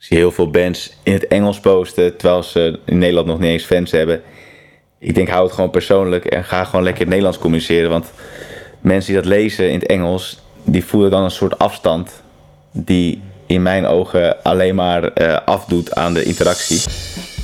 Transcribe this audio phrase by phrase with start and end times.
[0.00, 3.64] zie heel veel bands in het Engels posten, terwijl ze in Nederland nog niet eens
[3.64, 4.22] fans hebben.
[4.98, 7.90] Ik denk, hou het gewoon persoonlijk en ga gewoon lekker het Nederlands communiceren.
[7.90, 8.12] Want
[8.80, 12.22] mensen die dat lezen in het Engels, die voelen dan een soort afstand
[12.72, 16.82] die in mijn ogen alleen maar eh, afdoet aan de interactie.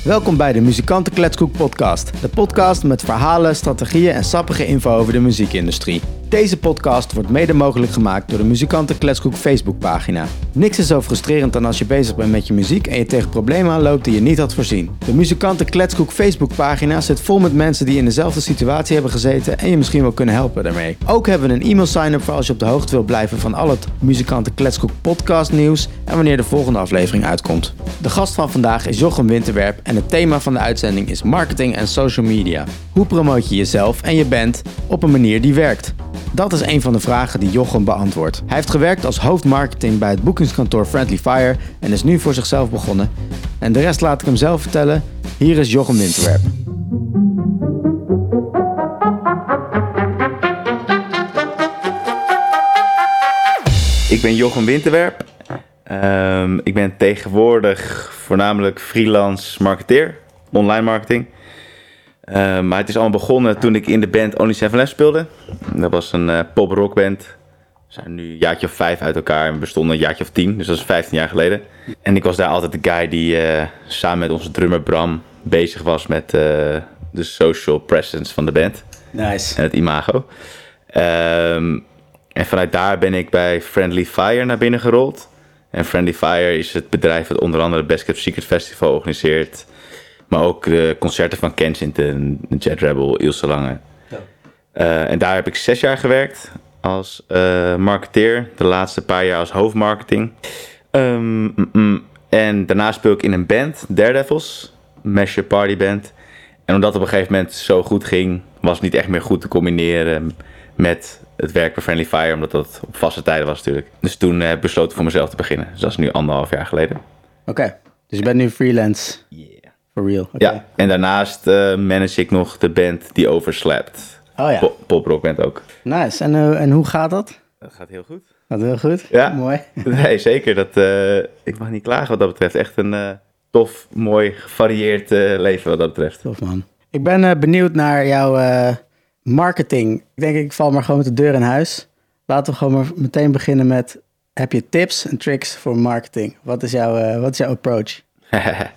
[0.03, 2.11] Welkom bij de Muzikanten Kletskoek podcast.
[2.21, 6.01] De podcast met verhalen, strategieën en sappige info over de muziekindustrie.
[6.29, 10.25] Deze podcast wordt mede mogelijk gemaakt door de Muzikanten Kletskoek Facebookpagina.
[10.51, 13.29] Niks is zo frustrerend dan als je bezig bent met je muziek en je tegen
[13.29, 14.89] problemen aanloopt die je niet had voorzien.
[15.05, 19.69] De Muzikanten Kletskoek Facebookpagina zit vol met mensen die in dezelfde situatie hebben gezeten en
[19.69, 20.97] je misschien wel kunnen helpen daarmee.
[21.05, 23.53] Ook hebben we een e-mail sign-up voor als je op de hoogte wil blijven van
[23.53, 27.73] al het Muzikanten Kletskoek podcast nieuws en wanneer de volgende aflevering uitkomt.
[28.01, 31.75] De gast van vandaag is Jochem Winterwerp en het thema van de uitzending is marketing
[31.75, 32.63] en social media.
[32.91, 35.93] Hoe promoot je jezelf en je band op een manier die werkt?
[36.31, 38.41] Dat is een van de vragen die Jochem beantwoordt.
[38.45, 42.69] Hij heeft gewerkt als hoofdmarketing bij het boekingskantoor Friendly Fire en is nu voor zichzelf
[42.69, 43.09] begonnen.
[43.59, 45.03] En de rest laat ik hem zelf vertellen.
[45.37, 46.41] Hier is Jochem Winterwerp.
[54.09, 55.23] Ik ben Jochem Winterwerp.
[55.83, 60.15] Ehm, ik ben tegenwoordig voornamelijk freelance marketeer,
[60.51, 61.25] online marketing.
[62.27, 65.25] Ehm, maar het is allemaal begonnen toen ik in de band Only Seven Left speelde.
[65.73, 67.35] Dat was een uh, pop-rock band.
[67.87, 70.57] We zijn nu een jaartje of vijf uit elkaar en bestonden een jaartje of tien.
[70.57, 71.61] Dus dat is 15 jaar geleden.
[72.01, 75.81] En ik was daar altijd de guy die eh, samen met onze drummer Bram bezig
[75.81, 76.83] was met de
[77.23, 78.83] social presence van de band.
[79.11, 79.55] Nice.
[79.55, 80.25] En het imago.
[80.95, 81.85] Um,
[82.37, 85.29] en vanuit daar ben ik bij Friendly Fire naar binnen gerold.
[85.69, 89.65] En Friendly Fire is het bedrijf dat onder andere het Best Kept Secret Festival organiseert.
[90.27, 93.77] Maar ook de concerten van Kensington, Jet Rebel, Ilse Lange.
[94.09, 94.17] Ja.
[94.73, 98.49] Uh, en daar heb ik zes jaar gewerkt als uh, marketeer.
[98.55, 100.31] De laatste paar jaar als hoofdmarketing.
[100.91, 102.03] Um, mm, mm.
[102.29, 104.75] En daarna speel ik in een band, Daredevils.
[105.01, 106.13] Mesh Party Band.
[106.65, 109.21] En omdat het op een gegeven moment zo goed ging, was het niet echt meer
[109.21, 110.31] goed te combineren
[110.75, 113.87] met het werk bij Friendly Fire, omdat dat op vaste tijden was natuurlijk.
[113.99, 115.67] Dus toen heb ik besloten voor mezelf te beginnen.
[115.71, 116.97] Dus dat is nu anderhalf jaar geleden.
[117.45, 117.77] Oké,
[118.07, 119.17] dus je bent nu freelance?
[119.29, 119.56] Yeah.
[119.97, 120.29] For real?
[120.37, 124.21] Ja, en daarnaast uh, manage ik nog de band die overslapt.
[124.35, 124.59] Oh ja.
[124.59, 125.61] Pop, poprock band ook.
[125.83, 127.39] Nice, en, uh, en hoe gaat dat?
[127.59, 128.21] Dat gaat heel goed.
[128.47, 129.07] Gaat heel goed?
[129.09, 129.29] Ja.
[129.29, 129.61] Mooi.
[129.83, 130.55] Nee, zeker.
[130.55, 132.55] Dat, uh, ik mag niet klagen wat dat betreft.
[132.55, 133.19] Echt een
[133.51, 136.21] tof, mooi, gevarieerd leven wat dat betreft.
[136.21, 136.63] Tof man.
[136.89, 138.37] Ik ben benieuwd naar jouw
[139.21, 139.99] marketing.
[140.15, 141.87] Ik denk, ik val maar gewoon met de deur in huis.
[142.25, 143.99] Laten we gewoon maar meteen beginnen met...
[144.33, 146.35] Heb je tips en tricks voor marketing?
[146.41, 148.01] Wat is jouw, uh, wat is jouw approach?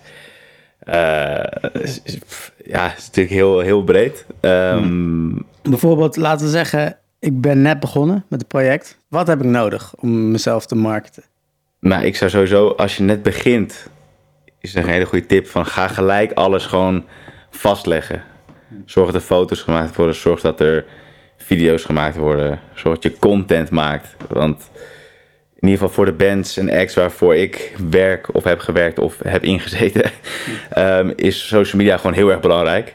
[0.87, 0.93] uh,
[2.65, 4.25] ja, het is natuurlijk heel, heel breed.
[4.41, 5.45] Um, hmm.
[5.61, 6.95] Bijvoorbeeld, laten we zeggen...
[7.19, 8.97] Ik ben net begonnen met het project.
[9.07, 11.23] Wat heb ik nodig om mezelf te marketen?
[11.79, 13.87] Nou, ik zou sowieso, als je net begint...
[14.59, 15.65] is een hele goede tip van...
[15.65, 17.05] ga gelijk alles gewoon
[17.49, 18.23] vastleggen.
[18.85, 20.15] Zorg dat er foto's gemaakt worden.
[20.15, 20.85] Zorg dat er
[21.37, 22.59] video's gemaakt worden.
[22.73, 24.15] Zorg dat je content maakt.
[24.29, 24.69] Want
[25.61, 29.15] in ieder geval voor de bands en acts waarvoor ik werk of heb gewerkt of
[29.23, 30.11] heb ingezeten,
[30.77, 32.93] um, is social media gewoon heel erg belangrijk.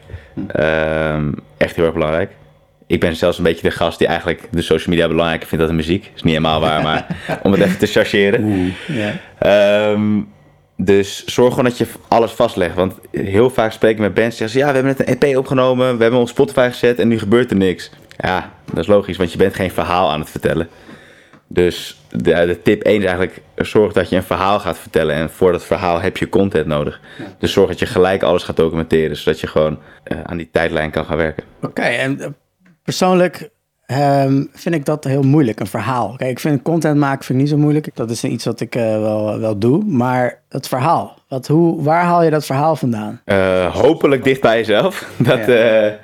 [0.59, 2.31] Um, echt heel erg belangrijk.
[2.87, 5.75] Ik ben zelfs een beetje de gast die eigenlijk de social media belangrijker vindt dan
[5.75, 6.11] de muziek.
[6.15, 7.07] is niet helemaal waar, maar
[7.43, 8.43] om het even te chargeren.
[8.43, 9.91] Oeh, yeah.
[9.91, 10.27] um,
[10.75, 12.75] dus zorg gewoon dat je alles vastlegt.
[12.75, 14.59] Want heel vaak spreek ik met bands zeggen...
[14.59, 17.51] ja, we hebben net een EP opgenomen, we hebben ons Spotify gezet en nu gebeurt
[17.51, 17.91] er niks.
[18.17, 20.69] Ja, dat is logisch, want je bent geen verhaal aan het vertellen.
[21.47, 23.41] Dus de, de tip 1 is eigenlijk...
[23.55, 25.15] zorg dat je een verhaal gaat vertellen.
[25.15, 27.01] En voor dat verhaal heb je content nodig.
[27.17, 27.25] Ja.
[27.39, 29.17] Dus zorg dat je gelijk alles gaat documenteren...
[29.17, 31.43] zodat je gewoon uh, aan die tijdlijn kan gaan werken.
[31.57, 32.27] Oké, okay, en uh,
[32.83, 33.49] persoonlijk
[33.91, 36.13] Um, vind ik dat heel moeilijk, een verhaal.
[36.17, 37.89] Kijk, ik vind content maken vind ik niet zo moeilijk.
[37.93, 39.83] Dat is iets wat ik uh, wel, wel doe.
[39.85, 43.21] Maar het verhaal, wat, hoe, waar haal je dat verhaal vandaan?
[43.25, 45.09] Uh, hopelijk dicht bij jezelf.
[45.17, 45.97] Dat, ja.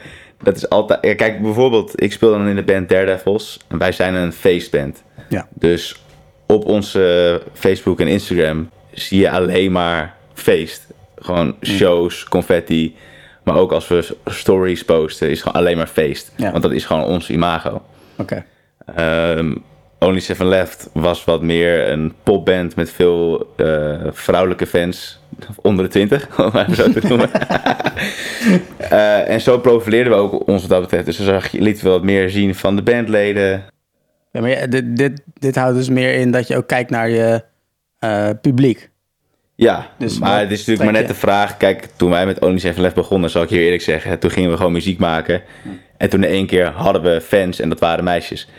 [0.44, 1.16] dat is altijd...
[1.16, 3.60] Kijk, bijvoorbeeld, ik speel dan in de band Daredevils.
[3.68, 5.04] En wij zijn een feestband.
[5.34, 5.48] Ja.
[5.54, 6.04] Dus
[6.46, 10.88] op onze Facebook en Instagram zie je alleen maar feest.
[11.16, 12.96] Gewoon shows, confetti...
[13.44, 16.32] Maar ook als we stories posten, is gewoon alleen maar feest.
[16.36, 16.52] Ja.
[16.52, 17.82] Want dat is gewoon ons imago.
[18.18, 18.44] Oké.
[18.86, 19.38] Okay.
[19.38, 19.64] Um,
[20.00, 25.20] Only Seven Left was wat meer een popband met veel uh, vrouwelijke fans.
[25.62, 27.30] Onder de twintig, om maar zo te noemen.
[28.82, 31.06] uh, en zo profileerden we ook ons wat dat betreft.
[31.06, 33.64] Dus dan zag je, lieten we wat meer zien van de bandleden.
[34.34, 37.10] Ja, maar ja, dit, dit, dit houdt dus meer in dat je ook kijkt naar
[37.10, 37.44] je
[38.00, 38.90] uh, publiek.
[39.56, 41.58] Ja, dus maar het is natuurlijk maar net de vraag.
[41.58, 44.50] Kijk, toen wij met Only Seven Left begonnen, zal ik je eerlijk zeggen, toen gingen
[44.50, 45.42] we gewoon muziek maken.
[45.98, 48.50] En toen in één keer hadden we fans en dat waren meisjes.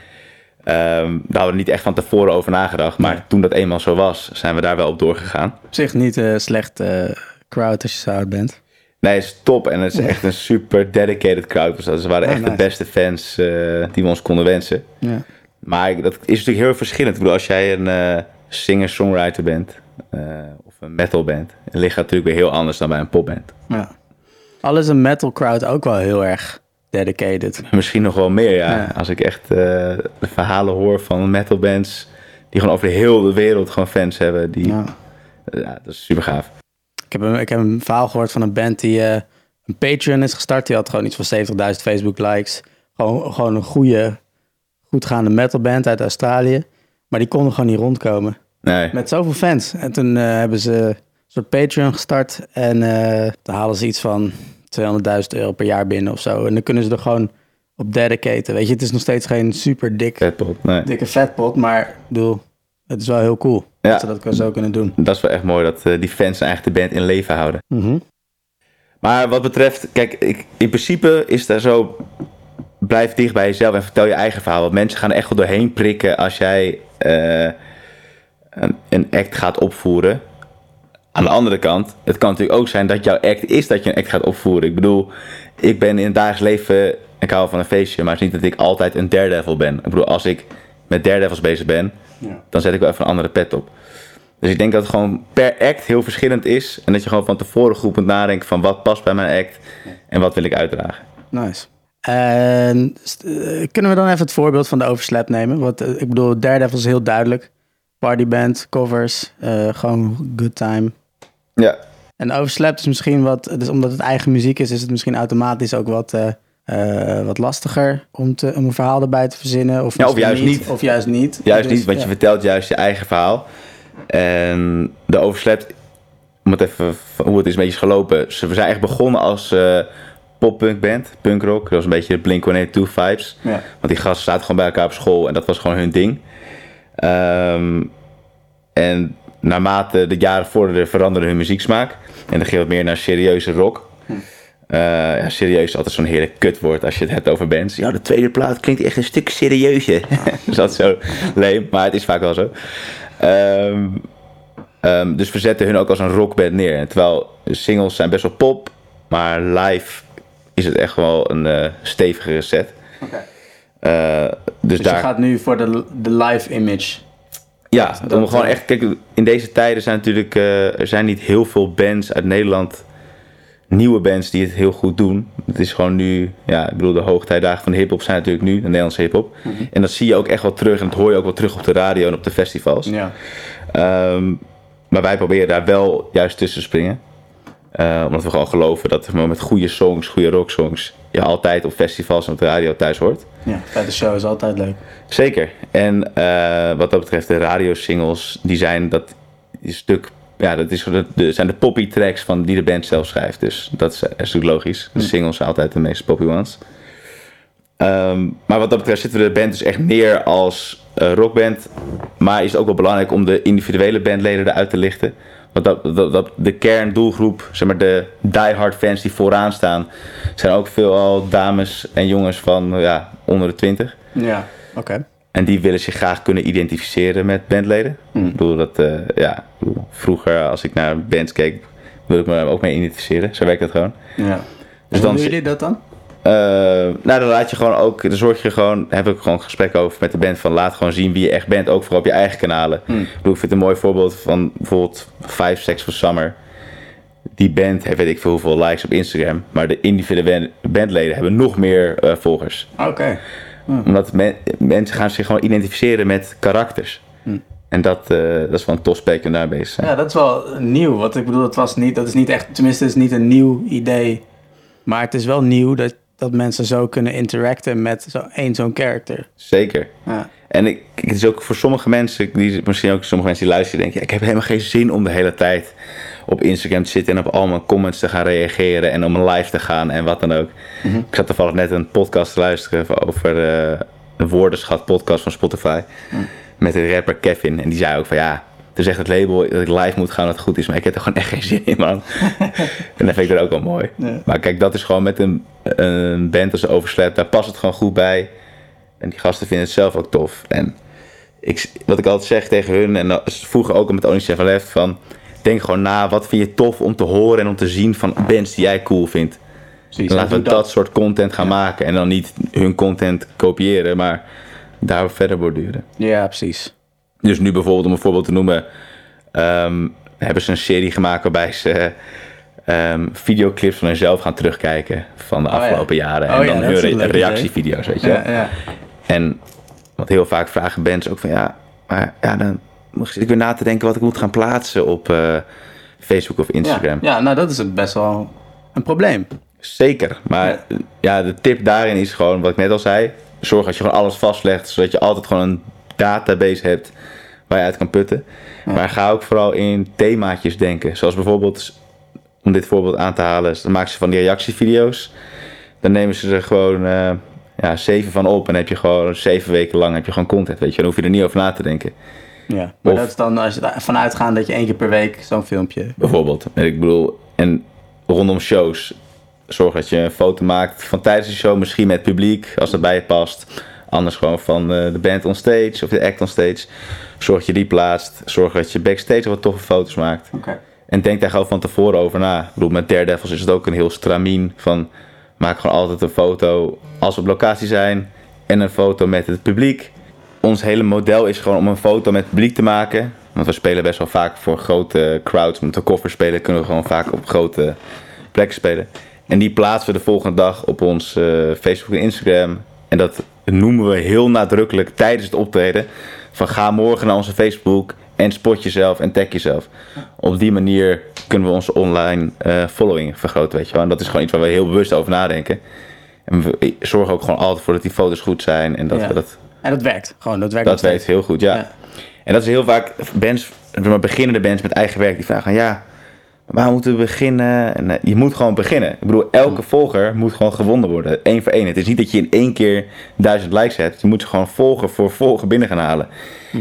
[0.64, 2.98] Ehm, daar hadden we niet echt van tevoren over nagedacht.
[2.98, 5.58] Maar toen dat eenmaal zo was, zijn we daar wel op doorgegaan.
[5.64, 7.10] Op zich niet een slecht eh,
[7.48, 8.62] crowd als je zo oud bent.
[9.00, 9.68] Nee, het is top.
[9.68, 11.84] En het is echt een super dedicated crowd.
[11.84, 12.50] Dus ze waren echt nice.
[12.50, 13.46] de beste fans eh,
[13.92, 14.84] die we ons konden wensen.
[14.98, 15.24] Ja.
[15.64, 17.14] Maar dat is natuurlijk heel verschillend.
[17.14, 19.74] Ik bedoel, als jij een eh, singer-songwriter bent
[20.10, 20.20] eh,
[20.64, 23.52] of een metal band, dan ligt dat natuurlijk weer heel anders dan bij een popband.
[23.68, 23.90] ja.
[24.60, 27.62] Al is een metal crowd ook wel heel erg dedicated.
[27.70, 28.76] Misschien nog wel meer, ja.
[28.76, 28.92] Ja.
[28.96, 29.56] Als ik echt eh,
[30.18, 32.08] de verhalen hoor van metalbands
[32.50, 34.50] die gewoon over heel de wereld gewoon fans hebben.
[34.50, 34.84] Die, ja.
[35.50, 35.80] Ja.
[35.84, 36.50] dat is super gaaf.
[37.06, 39.20] Ik, heb een, ik heb een verhaal gehoord van een band die eh,
[39.64, 40.66] een Patreon is gestart.
[40.66, 42.62] Die had gewoon iets van 70.000 Facebook likes.
[42.96, 44.18] Gewoon, gewoon een goede,
[44.94, 46.62] goedgaande metalband uit Australië.
[47.08, 48.36] Maar die konden gewoon niet rondkomen.
[48.60, 49.74] Nee, Met zoveel fans.
[49.74, 50.96] En toen eh, hebben ze een
[51.26, 52.46] soort Patreon gestart.
[52.52, 54.30] En eh dan halen ze iets van
[54.80, 54.84] 200.000
[55.28, 56.44] euro per jaar binnen of zo.
[56.46, 57.30] En dan kunnen ze er gewoon
[57.76, 58.54] op dedicaten.
[58.54, 60.62] Weet je, het is nog steeds geen super dik, vetpot.
[60.64, 60.82] Nee.
[60.82, 61.56] dikke vetpot.
[61.56, 62.40] Maar ik bedoel,
[62.86, 63.90] het is wel heel cool Ja.
[63.90, 64.92] dat ze dat zo kunnen doen.
[64.96, 67.60] Dat is wel echt mooi dat eh, die fans eigenlijk de band in leven houden.
[67.68, 67.98] Mhm.
[69.00, 71.96] Maar wat betreft, kijk, ik, in principe is daar zo.
[72.86, 74.60] Blijf dicht bij jezelf en vertel je eigen verhaal.
[74.60, 77.44] Want mensen gaan er echt wel doorheen prikken als jij eh,
[78.50, 80.20] een, een act gaat opvoeren.
[81.12, 83.90] Aan de andere kant, het kan natuurlijk ook zijn dat jouw act is dat je
[83.90, 84.68] een act gaat opvoeren.
[84.68, 85.08] Ik bedoel,
[85.60, 88.42] ik ben in het dagelijks leven, ik hou van een feestje, maar het is niet
[88.42, 89.76] dat ik altijd een daredevil ben.
[89.76, 90.44] Ik bedoel, als ik
[90.86, 92.42] met daredevils bezig ben, Ja.
[92.50, 93.70] dan zet ik wel even een andere pet op.
[94.40, 96.80] Dus ik denk dat het gewoon per act heel verschillend is.
[96.84, 99.58] En dat je gewoon van tevoren goed moet nadenken van wat past bij mijn act
[100.08, 101.04] en wat wil ik uitdragen.
[101.28, 101.66] Nice.
[102.08, 105.58] En eh, kunnen we dan even het voorbeeld van de Overslap nemen?
[105.58, 107.50] Want eh, ik bedoel, Daredevil is heel duidelijk.
[107.98, 110.90] Partyband, covers, eh, gewoon good time.
[111.54, 111.76] Ja,
[112.16, 115.74] En Overslap is misschien wat, dus omdat het eigen muziek is, is het misschien automatisch
[115.74, 116.14] ook wat,
[117.24, 119.84] wat lastiger om, te, om een verhaal erbij te verzinnen.
[119.84, 120.68] Of, Ja, of juist niet.
[120.68, 121.40] Of juist niet.
[121.44, 122.02] juist Dus, niet, want ja.
[122.04, 123.46] je vertelt juist je eigen verhaal.
[124.06, 125.66] En de overslept,
[126.44, 128.32] om het even hoe het is een beetje gelopen.
[128.32, 129.54] Ze- We zijn echt begonnen als
[130.38, 131.62] eh poppunk band, punkrock.
[131.62, 133.38] Dat was een beetje de Blink-182 vibes.
[133.40, 133.50] Ja.
[133.50, 136.18] Want die gasten zaten gewoon bij elkaar op school en dat was gewoon hun ding.
[136.94, 137.82] Ehm,
[138.72, 141.96] en naarmate de jaren vorderden veranderde hun muzieksmaak.
[142.30, 143.92] En dan ging het meer naar serieuze rock.
[144.66, 144.80] Eh,
[145.18, 147.76] ja, serieus is altijd zo'n heerlijk kutwoord als je het hebt over bands.
[147.76, 150.02] Ja, de tweede plaat klinkt echt een stuk serieuzer.
[150.46, 150.96] dus dat is zo
[151.34, 152.50] leem, maar het is vaak wel zo.
[153.18, 153.88] Ehm,
[154.80, 156.76] ehm, dus we zetten hun ook als een rockband neer.
[156.76, 158.70] En terwijl singles zijn best wel pop,
[159.08, 160.02] maar live
[160.54, 162.72] is het echt wel een eh stevigere set.
[163.80, 164.30] Eh, dus,
[164.60, 164.94] Dus daar...
[164.96, 166.98] je gaat nu voor de, de live image.
[167.68, 168.84] Ja, dat- om gewoon echt, kijk,
[169.14, 172.84] in deze tijden zijn natuurlijk, eh, er zijn niet heel veel bands uit Nederland,
[173.68, 175.28] nieuwe bands die het heel goed doen.
[175.46, 178.54] Het is gewoon nu, ja, ik bedoel, de hoogtijdagen van de hip-hop zijn natuurlijk nu,
[178.56, 179.36] de Nederlandse hip-hop.
[179.72, 181.54] En dat zie je ook echt wel terug en dat hoor je ook wel terug
[181.54, 182.86] op de radio en op de festivals.
[182.86, 183.12] Ja.
[183.72, 184.32] Ehm,
[184.88, 187.00] maar wij proberen daar wel juist tussen te springen.
[187.74, 191.72] Eh, omdat we gewoon geloven dat we met goede songs, goede rocksongs, je altijd op
[191.72, 193.24] festivals en op de radio thuis hoort.
[193.42, 194.74] ja, bij de show is altijd leuk.
[195.08, 195.50] Zeker.
[195.70, 199.14] En eh, wat dat betreft, de radiosingles, die zijn dat
[199.66, 200.08] stuk.
[200.38, 203.40] Ja, dat is, dat de- zijn de poppy tracks van die de band zelf schrijft.
[203.40, 204.90] Dus dat is, natuurlijk logisch.
[204.92, 206.58] De singles zijn altijd de meest poppy ones.
[207.76, 211.68] Ehm, maar wat dat betreft zitten we de band dus echt neer als eh, rockband.
[212.18, 215.14] Maar is het ook wel belangrijk om de individuele bandleden eruit te lichten.
[215.54, 219.88] Want dat, dat, dat de kerndoelgroep, zeg maar de diehard fans die vooraan staan,
[220.34, 223.96] zijn ook veelal dames en jongens van ja, onder de 20.
[224.12, 225.04] Ja, oké.
[225.30, 227.96] En die willen zich graag kunnen identificeren met bandleden.
[228.12, 228.26] Mm.
[228.26, 229.44] Ik bedoel dat, eh, ja,
[229.90, 231.64] vroeger als ik naar bands keek,
[232.06, 233.34] wilde ik me ook mee identificeren.
[233.34, 233.92] Zo werkt dat gewoon.
[234.16, 234.40] Ja.
[234.88, 235.78] Dus Hoe dan, doen jullie dat dan?
[236.24, 236.32] Eh,
[237.02, 239.96] nou, dan laat je gewoon ook, dan zorg je gewoon, heb ik gewoon gesprek over
[240.00, 242.12] met de band van laat gewoon zien wie je echt bent, ook vooral op je
[242.12, 242.80] eigen kanalen.
[242.86, 243.00] Mm.
[243.00, 246.34] Ik bedoel, ik vind het een mooi voorbeeld van bijvoorbeeld Five Sex for Summer.
[247.34, 251.36] Die band heeft weet ik veel hoeveel likes op Instagram, maar de individuele bandleden hebben
[251.36, 253.18] nog meer eh, volgers Oké.
[253.66, 257.00] omdat men- mensen gaan zich gewoon identificeren met karakters.
[257.22, 257.36] Hm.
[257.68, 259.86] En dat, eh, dat is wel een tof spek om daar bezig te zijn.
[259.86, 260.96] Ja, dat is wel nieuw.
[260.96, 263.28] Want ik bedoel, dat, was niet, dat is niet echt, tenminste, het is niet een
[263.28, 264.22] nieuw idee.
[264.82, 268.70] Maar het is wel nieuw dat, dat mensen zo kunnen interacten met zo, één zo'n
[268.74, 269.28] character.
[269.34, 269.88] Zeker.
[270.06, 270.28] Ja.
[270.48, 273.80] En ik, het is ook voor sommige mensen, die, misschien ook sommige mensen die luisteren,
[273.80, 275.74] denken: ja, ik heb helemaal geen zin om de hele tijd
[276.26, 279.24] op Instagram te zitten en op al mijn comments te gaan reageren en om een
[279.24, 280.50] live te gaan en wat dan ook.
[280.82, 283.80] Ik zat toevallig net een podcast te luisteren over eh,
[284.16, 285.80] een woordenschat podcast van Spotify
[286.58, 287.60] met de rapper Kevin.
[287.60, 288.44] En die zei ook van ja,
[288.78, 290.84] is echt het label dat ik live moet gaan dat het goed is, maar ik
[290.84, 292.02] heb er gewoon echt geen zin in, man.
[292.96, 293.90] en dat vind ik er ook wel mooi.
[293.96, 294.20] Ja.
[294.24, 297.74] Maar kijk, dat is gewoon met een, een band als Overslept, daar past het gewoon
[297.74, 298.30] goed bij.
[298.98, 300.42] En die gasten vinden het zelf ook tof.
[300.48, 300.74] En
[301.40, 304.68] ik, wat ik altijd zeg tegen hun, en dat vroeger ook met Only Seven Left,
[304.68, 304.98] van
[305.42, 308.14] denk gewoon na, wat vind je tof om te horen en om te zien van
[308.28, 309.38] bands die jij cool vindt.
[309.88, 310.10] Precies.
[310.10, 310.70] En laten we dat.
[310.70, 314.24] soort content gaan maken en dan niet hun content kopiëren, maar
[314.78, 315.84] daar verder borduren.
[315.96, 316.73] Ja, precies.
[317.28, 318.64] Dus nu bijvoorbeeld, om een voorbeeld te noemen,
[319.32, 319.88] ehm,
[320.18, 321.92] hebben ze een serie gemaakt waarbij ze
[322.64, 325.60] ehm, videoclips van hunzelf gaan terugkijken van de Oh ja.
[325.60, 326.28] afgelopen jaren.
[326.28, 328.08] Oh en ja, dan dat hun re- reactievideo's, weet je.
[328.08, 328.48] Ja, ja.
[329.06, 329.40] En
[329.94, 331.56] wat heel vaak vragen bands ook van ja,
[331.88, 332.60] maar ja, dan
[333.02, 335.36] zit ik weer na te denken wat ik moet gaan plaatsen op eh,
[335.98, 336.98] Facebook of Instagram.
[337.02, 338.32] Ja, ja, nou dat is best wel
[338.74, 339.26] een probleem.
[339.58, 340.64] Zeker, maar
[341.00, 341.22] ja.
[341.22, 343.10] de tip daarin is gewoon wat ik net al zei.
[343.40, 345.62] Zorg dat je gewoon alles vastlegt, zodat je altijd gewoon een
[345.96, 346.92] database hebt
[347.46, 348.24] waar je uit kan putten.
[348.64, 350.96] Maar ga ook vooral in themaatjes denken.
[350.96, 351.78] Zoals bijvoorbeeld,
[352.42, 355.12] om dit voorbeeld aan te halen, dan maken ze van die reactievideo's.
[355.80, 357.10] Dan nemen ze er gewoon eh,
[357.56, 360.58] ja, zeven van op en heb je gewoon zeven weken lang heb je gewoon content.
[360.58, 361.92] Weet je, dan hoef je er niet over na te denken.
[362.48, 362.74] Ja.
[362.80, 365.18] Maar Of- dat is dan als je ervan uitgaat dat je één keer per week
[365.22, 365.86] zo'n filmpje.
[365.96, 366.46] Bijvoorbeeld.
[366.54, 367.64] En ik bedoel, en
[368.06, 368.94] rondom shows.
[369.46, 372.80] Zorg dat je een foto maakt van tijdens de show, misschien met publiek, als dat
[372.80, 373.64] bij je past.
[373.94, 376.66] Anders gewoon van eh, de band on stage of de act on stage.
[377.18, 378.22] Zorg dat je die plaatst.
[378.24, 380.30] Zorg dat je backstage wat toffe foto's maakt.
[380.86, 382.42] En denk daar gewoon van tevoren over na.
[382.42, 384.88] Ik bedoel, met Daredevils is het ook een heel stramien van...
[385.36, 388.12] maak gewoon altijd een foto als we op locatie zijn...
[388.46, 389.92] en een foto met het publiek.
[390.40, 393.14] Ons hele model is gewoon om een foto met het publiek te maken.
[393.32, 395.60] Want we spelen best wel vaak voor grote crowds.
[395.60, 397.74] Met de koffer spelen kunnen we gewoon vaak op grote
[398.32, 398.88] plekken spelen.
[399.26, 401.24] En die plaatsen we de volgende dag op ons eh,
[401.60, 402.60] Facebook en Instagram.
[402.88, 405.86] En dat noemen we heel nadrukkelijk tijdens het optreden.
[406.32, 409.68] Van ga morgen naar onze Facebook en spot jezelf en tag jezelf.
[410.16, 413.82] Op die manier kunnen we onze online eh, following vergroten, weet je wel.
[413.82, 415.60] En dat is gewoon iets waar we heel bewust over nadenken.
[416.24, 418.76] En we zorgen ook gewoon altijd voor dat die foto's goed zijn.
[418.76, 419.08] En dat Ja.
[419.08, 420.14] dat En dat werkt.
[420.18, 421.06] Gewoon, dat werkt dat steeds.
[421.06, 421.54] heel goed, ja.
[421.54, 421.70] Ja.
[422.24, 423.50] En dat is heel vaak bands,
[424.00, 425.84] beginnende bands met eigen werk, die vragen: ja,
[426.46, 427.76] waar moeten we beginnen?
[427.76, 428.90] En, eh, je moet gewoon beginnen.
[428.90, 431.66] Ik bedoel, elke volger moet gewoon gewonnen worden, één voor één.
[431.66, 432.84] Het is niet dat je in één keer
[433.16, 434.00] duizend likes hebt.
[434.00, 436.08] Je moet ze gewoon volger voor volger binnen gaan halen.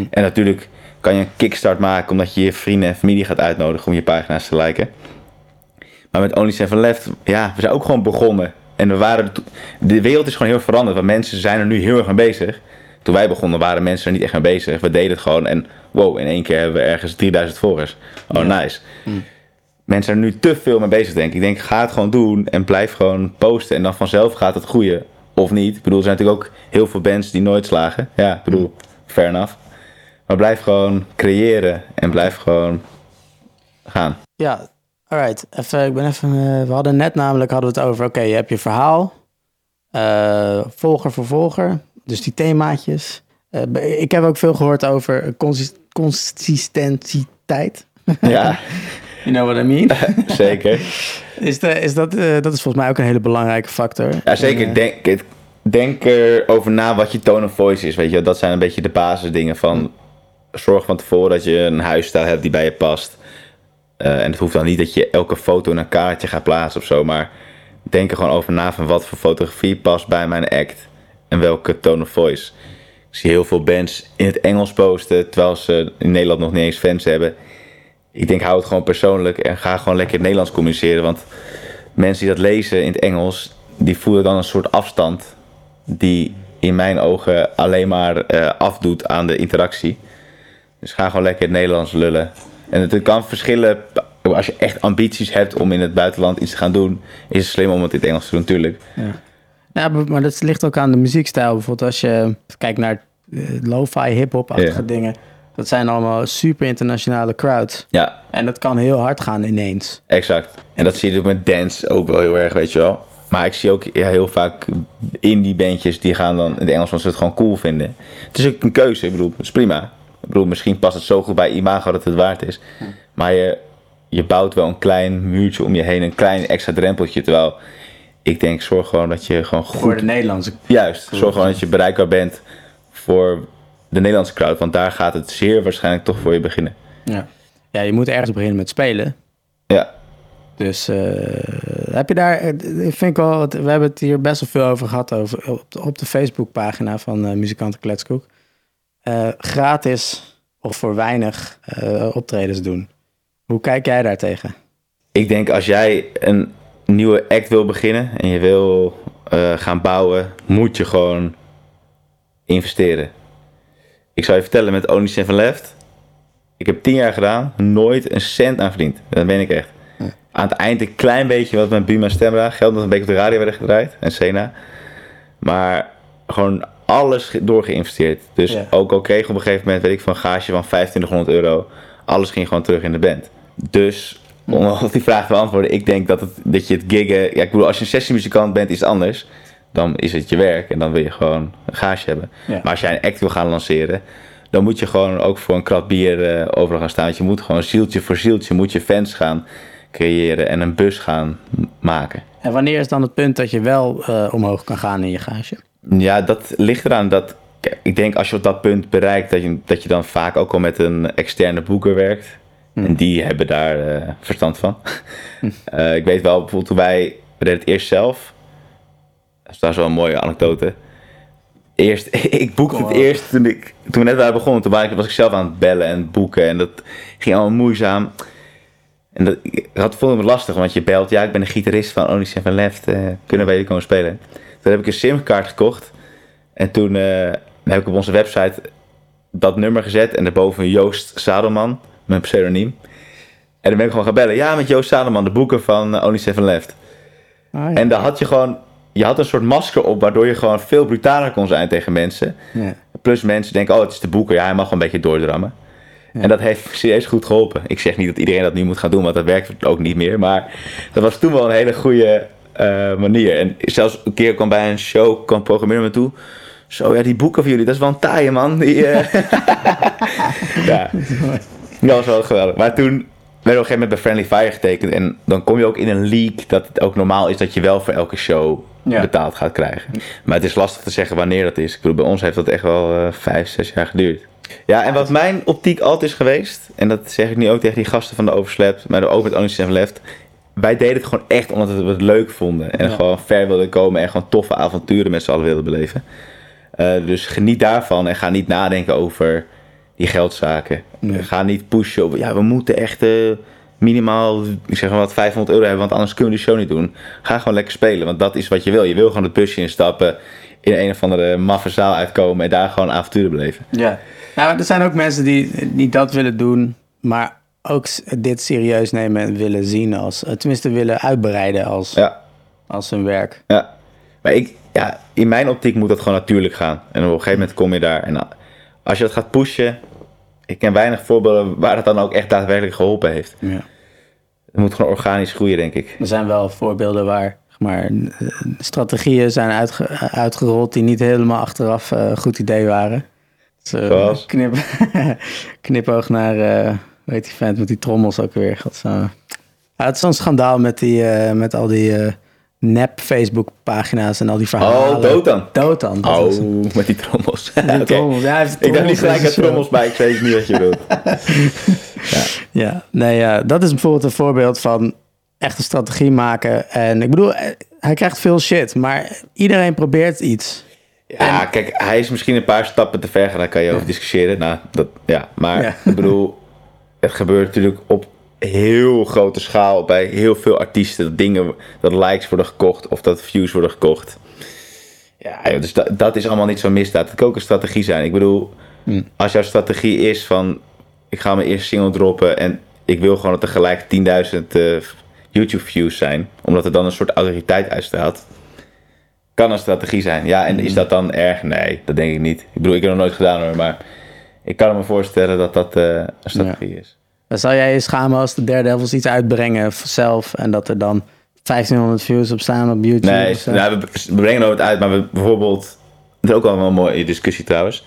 [0.09, 3.87] En natuurlijk kan je een kickstart maken omdat je je vrienden en familie gaat uitnodigen
[3.87, 4.89] om je pagina's te liken.
[6.11, 8.53] Maar met Only Seven Left, ja, we zijn ook gewoon begonnen.
[8.75, 9.31] En we waren,
[9.79, 10.95] de wereld is gewoon heel veranderd.
[10.95, 12.59] Want mensen zijn er nu heel erg mee bezig.
[13.01, 14.81] Toen wij begonnen waren mensen er niet echt mee bezig.
[14.81, 17.97] We deden het gewoon en wow, in één keer hebben we ergens 3000 volgers.
[18.27, 18.79] Oh, nice.
[19.83, 21.33] Mensen zijn er nu te veel mee bezig, denk ik.
[21.33, 23.75] Ik denk, ga het gewoon doen en blijf gewoon posten.
[23.75, 25.05] En dan vanzelf gaat het groeien.
[25.33, 25.75] Of niet.
[25.77, 28.09] Ik bedoel, er zijn natuurlijk ook heel veel bands die nooit slagen.
[28.15, 28.73] Ja, ik bedoel,
[29.05, 29.53] fair enough.
[30.27, 32.81] Maar blijf gewoon creëren en blijf gewoon
[33.85, 34.17] gaan.
[34.35, 34.69] Ja,
[35.07, 35.45] alright.
[35.49, 38.33] Even, ik ben even, eh, we hadden net namelijk hadden we het over, oké, je
[38.33, 39.13] hebt je verhaal,
[39.91, 43.23] eh, volger voor volger, dus die themaatjes.
[43.49, 47.85] Eh, ik heb ook veel gehoord over consist- consistentiteit.
[48.21, 48.59] Ja,
[49.23, 49.89] You know what I mean?
[50.27, 50.79] zeker.
[51.39, 54.09] is, de, is dat, eh, dat is volgens mij ook een hele belangrijke factor.
[54.25, 54.61] Ja, zeker.
[54.61, 55.23] En, eh, Denk,
[55.61, 57.95] denk erover na wat je tone of voice is.
[57.95, 59.91] Weet je, dat zijn een beetje de basisdingen van.
[60.51, 63.17] Zorg van tevoren dat je een huisstijl hebt die bij je past.
[63.97, 66.81] Eh, en het hoeft dan niet dat je elke foto in een kaartje gaat plaatsen
[66.81, 67.03] of zo.
[67.03, 67.31] Maar
[67.83, 70.87] denk er gewoon over na van wat voor fotografie past bij mijn act.
[71.27, 72.51] En welke tone of voice.
[73.09, 75.29] Ik zie heel veel bands in het Engels posten.
[75.29, 77.35] Terwijl ze in Nederland nog niet eens fans hebben.
[78.15, 79.37] Ik denk, hou het gewoon persoonlijk.
[79.37, 81.03] En ga gewoon lekker in het Nederlands communiceren.
[81.03, 81.25] Want
[81.93, 85.35] mensen die dat lezen in het Engels, die voelen dan een soort afstand
[85.85, 89.97] die in mijn ogen alleen maar eh, afdoet aan de interactie.
[90.79, 92.31] Dus ga gewoon lekker in het Nederlands lullen.
[92.69, 93.77] En het kan verschillen.
[94.21, 97.53] Als je echt ambities hebt om in het buitenland iets te gaan doen, is het
[97.53, 98.81] slim om het in het Engels te doen, natuurlijk.
[99.73, 101.53] Ja, maar maar dat ligt ook aan de muziekstijl.
[101.53, 103.03] Bijvoorbeeld als je kijkt naar
[103.33, 104.87] eh, lo-fi, hip-hop-achtige Ja.
[104.87, 105.15] dingen.
[105.55, 107.85] Dat zijn allemaal super internationale crowds.
[107.89, 110.01] Ja, En dat kan heel hard gaan ineens.
[110.05, 110.49] exact.
[110.73, 113.05] En dat zie je natuurlijk met dance ook wel heel erg, weet je wel.
[113.29, 114.65] Maar ik zie ook ja, heel vaak
[115.19, 117.95] indie bandjes die gaan dan in het Engels, ze het gewoon cool vinden.
[118.27, 119.83] Het is ook een keuze, ik bedoel, het is prima.
[120.21, 122.59] Ik bedoel, misschien past het zo goed bij imago dat het waard is.
[123.13, 123.57] Maar je,
[124.09, 127.21] je bouwt wel een klein muurtje om je heen, een klein extra drempeltje.
[127.21, 127.53] Terwijl
[128.21, 130.51] ik denk, zorg gewoon dat je gewoon goed Voor de Nederlandse.
[130.65, 132.41] Juist, zorg gewoon dat je bereikbaar bent
[132.91, 133.47] voor
[133.93, 134.59] de Nederlandse crowd.
[134.59, 136.75] Want daar gaat het zeer waarschijnlijk toch voor je beginnen.
[137.05, 137.27] Ja.
[137.71, 139.15] ja, je moet ergens beginnen met spelen.
[139.67, 139.93] Ja,
[140.55, 140.97] Dus eh,
[141.91, 142.47] heb je daar, eh,
[142.85, 145.65] ik vind ik wel, we hebben het hier best wel veel over gehad over, op,
[145.69, 148.25] de, op de Facebookpagina van eh Muzikanten Kletskoek.
[149.37, 151.59] Gratis of voor weinig
[152.13, 152.89] optredens doen.
[153.45, 154.55] Hoe kijk jij daar tegen?
[155.11, 156.53] ik denk als jij een
[156.85, 158.97] nieuwe act wil beginnen en je wil
[159.55, 161.35] gaan bouwen, moet je gewoon
[162.45, 163.11] investeren.
[164.23, 165.75] Ik zou je vertellen, met Only Seven Left.
[166.57, 168.97] Ik heb tien jaar gedaan, nooit een cent aan verdiend.
[169.09, 169.67] Dat ben ik echt.
[170.31, 172.49] Aan het eind een klein beetje wat met Buma Stemra.
[172.49, 173.97] Geld dat een beetje op de radio werd gedraaid.
[173.99, 174.51] En Sena.
[175.39, 175.89] Maar
[176.27, 178.21] gewoon alles doorgeïnvesteerd.
[178.33, 178.67] Dus Ja.
[178.69, 181.29] ook al kreeg ik op een gegeven moment, weet ik, van een gage van 2500
[181.29, 181.67] euro.
[182.05, 183.29] Alles ging gewoon terug in de band.
[183.69, 187.21] Dus, om op die vraag te beantwoorden, ik denk dat, het, dat je het giggen...
[187.21, 189.27] Ja, ik bedoel, als je een sessiemuzikant bent, is het anders.
[189.73, 192.31] Dan is het je werk en dan wil je gewoon een gage hebben.
[192.47, 192.59] Ja.
[192.63, 194.01] Maar als jij een act wil gaan lanceren,
[194.49, 197.05] dan moet je gewoon ook voor een krat bier eh, overal gaan staan.
[197.05, 199.45] Want je moet gewoon zieltje voor zieltje, moet je fans gaan
[199.91, 201.39] creëren en een bus gaan
[201.79, 202.23] maken.
[202.41, 205.17] En wanneer is dan het punt dat je wel eh, omhoog kan gaan in je
[205.17, 205.57] gage?
[205.89, 207.35] Ja, dat ligt eraan dat.
[207.81, 210.53] Ik denk als je op dat punt bereikt, dat je, dat je dan vaak ook
[210.53, 212.37] al met een externe boeker werkt.
[212.73, 214.77] En die hebben daar eh, verstand van.
[215.65, 218.33] Eh, ik weet wel, bijvoorbeeld toen wij we deden het eerst zelf.
[219.43, 220.73] Dat is daar zo'n mooie anekdote.
[221.75, 222.07] Eerst,
[222.43, 224.61] ik boekte het eerst toen, ik, toen we net waren begonnen.
[224.61, 226.47] Toen was ik, zelf aan het bellen en boeken.
[226.47, 226.69] En dat
[227.17, 228.11] ging allemaal moeizaam.
[229.13, 231.09] En dat, ik had vond het lastig, want je belt.
[231.09, 232.87] Ja, ik ben de gitarist van Only Seven Left.
[232.87, 234.19] eh, kunnen wij hier komen spelen?
[234.61, 235.91] Toen heb ik een simkaart gekocht.
[236.53, 237.31] En toen eh,
[237.63, 238.61] heb ik op onze website
[239.31, 240.15] dat nummer gezet.
[240.15, 242.75] En daarboven Joost Zadelman, mijn pseudoniem.
[243.61, 244.35] En dan ben ik gewoon gaan bellen.
[244.35, 246.75] Ja, met Joost Zadelman, de boeker van eh, Only Seven Left.
[247.51, 247.73] Ah, ja.
[247.73, 248.57] En dan had je gewoon...
[248.93, 252.35] Je had een soort masker op, waardoor je gewoon veel brutaler kon zijn tegen mensen.
[252.51, 252.75] Ja.
[253.01, 254.35] Plus mensen denken, oh, het is de boeker.
[254.35, 255.53] Ja, hij mag wel een beetje doordrammen.
[256.13, 257.61] En dat heeft serieus goed geholpen.
[257.67, 259.95] Ik zeg niet dat iedereen dat nu moet gaan doen, want dat werkt ook niet
[259.95, 260.19] meer.
[260.19, 260.51] Maar
[260.93, 263.37] dat was toen wel een hele goede eh, manier.
[263.37, 266.11] En zelfs een keer kwam bij een show, kwam programmeren me toe.
[266.67, 268.59] Zo, ja, die boeken van jullie, dat is wel een taaie man.
[268.59, 269.13] Die, eh,
[270.71, 270.89] ja,
[271.79, 272.55] dat was wel geweldig.
[272.55, 273.05] Maar toen werd op
[273.43, 274.93] een gegeven moment bij Friendly Fire getekend.
[274.93, 277.61] En dan kom je ook in een league dat het ook normaal is dat je
[277.61, 279.01] wel voor elke show Ja.
[279.01, 279.91] betaald gaat krijgen.
[280.23, 281.75] Maar het is lastig te zeggen wanneer dat is.
[281.75, 284.21] Ik bedoel, bij ons heeft dat echt wel eh, vijf, zes jaar geduurd.
[284.65, 287.75] Ja, en wat mijn optiek altijd is geweest, en dat zeg ik nu ook tegen
[287.75, 290.01] die gasten van de Overslept, maar ook met Only Seven Left.
[290.53, 292.71] Wij deden het gewoon echt omdat we het leuk vonden.
[292.71, 292.95] En Ja.
[292.95, 296.03] gewoon ver wilden komen en gewoon toffe avonturen met z'n allen wilden beleven.
[296.71, 299.45] Eh, dus geniet daarvan en ga niet nadenken over
[299.95, 300.83] die geldzaken.
[300.99, 301.23] Nee.
[301.23, 303.09] Ga niet pushen op, ja, we moeten echt eh,
[303.83, 306.69] minimaal, ik zeg maar wat, 500 euro hebben, want anders kunnen we die show niet
[306.69, 306.95] doen.
[307.21, 308.83] Ga gewoon lekker spelen, want dat is wat je wil.
[308.83, 310.15] Je wil gewoon het busje instappen,
[310.61, 313.65] in een of andere maffe zaal uitkomen en daar gewoon avonturen beleven.
[313.69, 313.99] Ja.
[314.35, 317.85] Nou, er zijn ook mensen die niet dat willen doen, maar ook
[318.17, 322.21] dit serieus nemen en willen zien als, eh, tenminste willen uitbreiden als, Ja,
[322.67, 323.43] als hun werk.
[323.47, 323.69] ja.
[324.21, 326.81] Maar ik, ja, in mijn optiek moet dat gewoon natuurlijk gaan.
[326.91, 328.03] En op een gegeven moment kom je daar.
[328.03, 328.27] En
[328.83, 329.79] als je dat gaat pushen,
[330.45, 333.35] ik ken weinig voorbeelden waar het dan ook echt daadwerkelijk geholpen heeft.
[333.39, 333.61] Ja.
[334.53, 335.95] Het moet gewoon organisch groeien, denk ik.
[335.99, 338.27] Er zijn wel voorbeelden waar maar, eh,
[338.59, 343.05] strategieën zijn uitge- uitgerold die niet helemaal achteraf eh, een goed idee waren.
[343.63, 343.89] Dus, eh,
[344.25, 344.55] knip,
[345.61, 348.61] knipoog naar, eh weet die vent met die trommels ook weer.
[349.77, 352.13] Ja, het is zo'n schandaal met, die, eh, met al die eh,
[352.63, 354.95] nep Facebook pagina's en al die verhalen.
[354.95, 355.01] Oh.
[355.01, 355.47] Dotan.
[355.51, 356.43] dat was het.
[356.45, 357.51] Oh, met die trommels.
[357.85, 358.21] Trommels.
[358.21, 360.77] Ja, Ik dacht niet gelijk aan zijn trommels, maar ik weet niet wat je bedoelt.
[362.51, 364.93] Ja, nee, ja, dat is bijvoorbeeld een voorbeeld van
[365.37, 366.69] echt een strategie maken.
[366.71, 370.65] En ik bedoel, eh, hij krijgt veel shit, maar iedereen probeert iets.
[371.07, 374.37] Ja, kijk, hij is misschien een paar stappen te ver daar kan je over discussiëren.
[374.39, 375.75] Nou, dat, ja, maar Ja.
[375.85, 376.37] ik bedoel,
[376.99, 378.05] het gebeurt natuurlijk op
[378.45, 381.05] heel grote schaal bij heel veel artiesten.
[381.05, 384.17] Dat dingen, dat likes worden gekocht of dat views worden gekocht.
[385.17, 387.07] Ja, dus dat, dat is allemaal niet zo misdaad.
[387.07, 388.05] Het kan ook een strategie zijn.
[388.05, 388.53] Ik bedoel,
[389.15, 390.59] als jouw strategie is van,
[391.09, 394.81] ik ga mijn eerste single droppen en ik wil gewoon dat er gelijk 10.000 eh,
[395.29, 398.25] YouTube views zijn, omdat er dan een soort autoriteit uitstraalt.
[399.33, 400.25] Kan een strategie zijn.
[400.25, 401.43] Ja, en is dat dan erg?
[401.43, 402.41] Nee, dat denk ik niet.
[402.41, 403.77] Ik bedoel, ik heb het nog nooit gedaan hoor, maar
[404.43, 406.97] ik kan me voorstellen dat dat eh, een strategie is.
[407.33, 411.03] Dan zou jij je schamen als de Daredevils iets uitbrengen zelf en dat er dan
[411.43, 413.11] 1500 views op staan op YouTube?
[413.11, 415.77] Nee, nou, we, brengen nooit uit, maar we bijvoorbeeld...
[416.21, 417.85] Dat is ook wel een mooie discussie trouwens.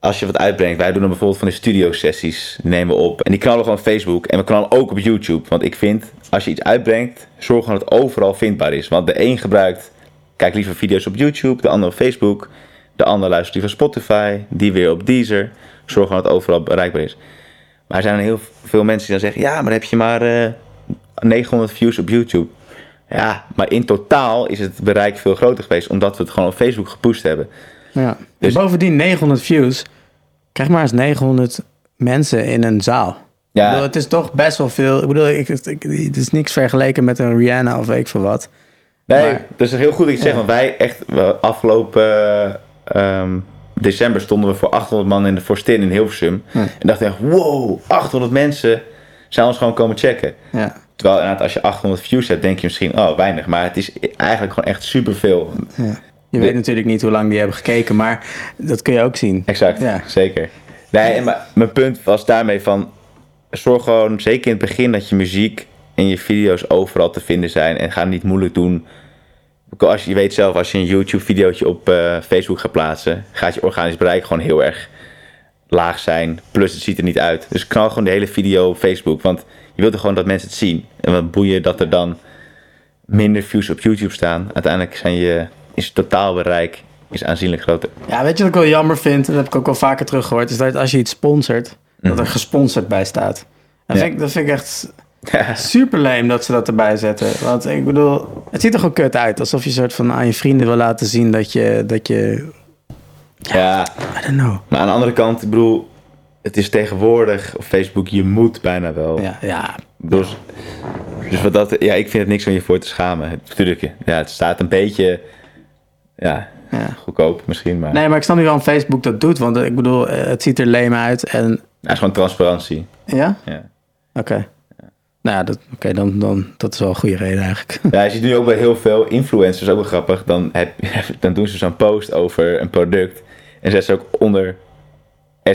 [0.00, 3.20] Als je wat uitbrengt, wij doen dan bijvoorbeeld van de studio-sessies, nemen we op.
[3.20, 5.48] En die knallen gewoon op Facebook en we knallen ook op YouTube.
[5.48, 8.88] Want ik vind, als je iets uitbrengt, zorg gewoon dat het overal vindbaar is.
[8.88, 9.92] Want de een gebruikt,
[10.36, 12.48] kijk liever video's op YouTube, de ander op Facebook.
[12.96, 15.52] De ander luistert liever Spotify, die weer op Deezer.
[15.86, 17.16] Zorg gewoon dat het overal bereikbaar is.
[17.86, 20.22] Maar er zijn heel veel mensen die dan zeggen, ja, maar dan heb je maar
[20.22, 20.50] eh,
[21.18, 22.46] 900 views op YouTube.
[23.08, 26.54] Ja, maar in totaal is het bereik veel groter geweest, omdat we het gewoon op
[26.54, 27.48] Facebook gepusht hebben.
[27.92, 28.16] Ja.
[28.38, 29.84] Dus- Bovendien 900 views.
[30.52, 31.62] Krijg maar eens 900
[31.96, 33.16] mensen in een zaal.
[33.52, 33.64] Ja.
[33.64, 35.02] Ik bedoel, het is toch best wel veel.
[35.02, 38.20] Ik bedoel, ik, ik- het is niks vergeleken met een Rihanna of weet ik veel
[38.20, 38.48] wat.
[39.04, 40.34] Nee, Maar- dat is heel goed dat je het zegt, Ja.
[40.36, 40.98] want wij echt
[41.40, 43.38] afgelopen, eh, ehm,
[43.80, 46.42] december stonden we voor 800 man in de Forstin in Hilversum.
[46.52, 48.82] En dacht ik, wow, 800 mensen
[49.28, 50.34] zijn ons gewoon komen checken.
[50.52, 50.76] Ja.
[50.96, 53.46] Terwijl inderdaad, als je 800 views hebt, denk je misschien, oh, weinig.
[53.46, 55.52] Maar het is eigenlijk gewoon echt superveel.
[55.74, 55.98] ja.
[56.28, 59.42] Je weet natuurlijk niet hoe lang die hebben gekeken, maar dat kun je ook zien.
[59.46, 60.02] Exact, Ja.
[60.06, 60.48] zeker.
[60.90, 62.90] Nee, maar mijn punt was daarmee van...
[63.50, 67.50] Zorg gewoon, zeker in het begin, dat je muziek en je video's overal te vinden
[67.50, 67.76] zijn.
[67.78, 68.86] En ga niet moeilijk doen.
[69.78, 73.24] Als je, weet zelf, als je een YouTube-videootje op eh, Facebook gaat plaatsen...
[73.32, 74.88] gaat je organisch bereik gewoon heel erg
[75.68, 76.40] laag zijn.
[76.50, 77.46] Plus, het ziet er niet uit.
[77.48, 79.22] Dus knal gewoon de hele video op Facebook.
[79.22, 80.84] Want je wilt er gewoon dat mensen het zien.
[81.00, 82.18] En wat boeien dat er dan
[83.04, 84.50] minder views op YouTube staan.
[84.52, 87.88] Uiteindelijk zijn je, is het totaalbereik is aanzienlijk groter.
[88.08, 89.26] Ja, weet je wat ik wel jammer vind?
[89.26, 90.50] Dat heb ik ook wel vaker teruggehoord.
[90.50, 93.46] Is dat als je iets sponsort, dat er gesponsord bij staat.
[93.86, 94.02] Dat, Ja.
[94.02, 94.92] vind, ik, dat vind ik echt
[95.54, 97.44] super lame dat ze dat erbij zetten.
[97.44, 99.40] Want ik bedoel, het ziet er gewoon kut uit.
[99.40, 102.48] Alsof je soort van aan je vrienden wil laten zien dat je, dat je
[103.38, 103.86] ja,
[104.18, 104.56] I don't know.
[104.68, 105.88] Maar aan de andere kant, ik bedoel,
[106.42, 109.20] het is tegenwoordig op Facebook, je moet bijna wel.
[109.20, 109.74] Ja, ja.
[109.96, 110.36] Dus,
[111.30, 113.40] dus wat dat, ja, ik vind het niks om je voor te schamen.
[113.48, 115.20] Natuurlijk, ja, het staat een beetje,
[116.16, 116.88] ja, ja.
[116.98, 119.38] goedkoop misschien, maar Nee, maar ik snap niet waarom Facebook dat doet.
[119.38, 121.24] Want ik bedoel, eh, het ziet er lame uit.
[121.24, 122.86] En ja, het is gewoon transparantie.
[123.04, 123.36] ja?
[123.44, 123.62] Ja.
[124.14, 124.46] Oké.
[125.26, 127.80] Nou dat, oké, dan, dan, dat is wel een goede reden eigenlijk.
[127.90, 130.72] ja, je ziet nu ook bij heel veel influencers, ook wel grappig, dan, heb,
[131.20, 133.22] dan doen ze zo'n post over een product
[133.60, 134.56] en zetten ze ook onder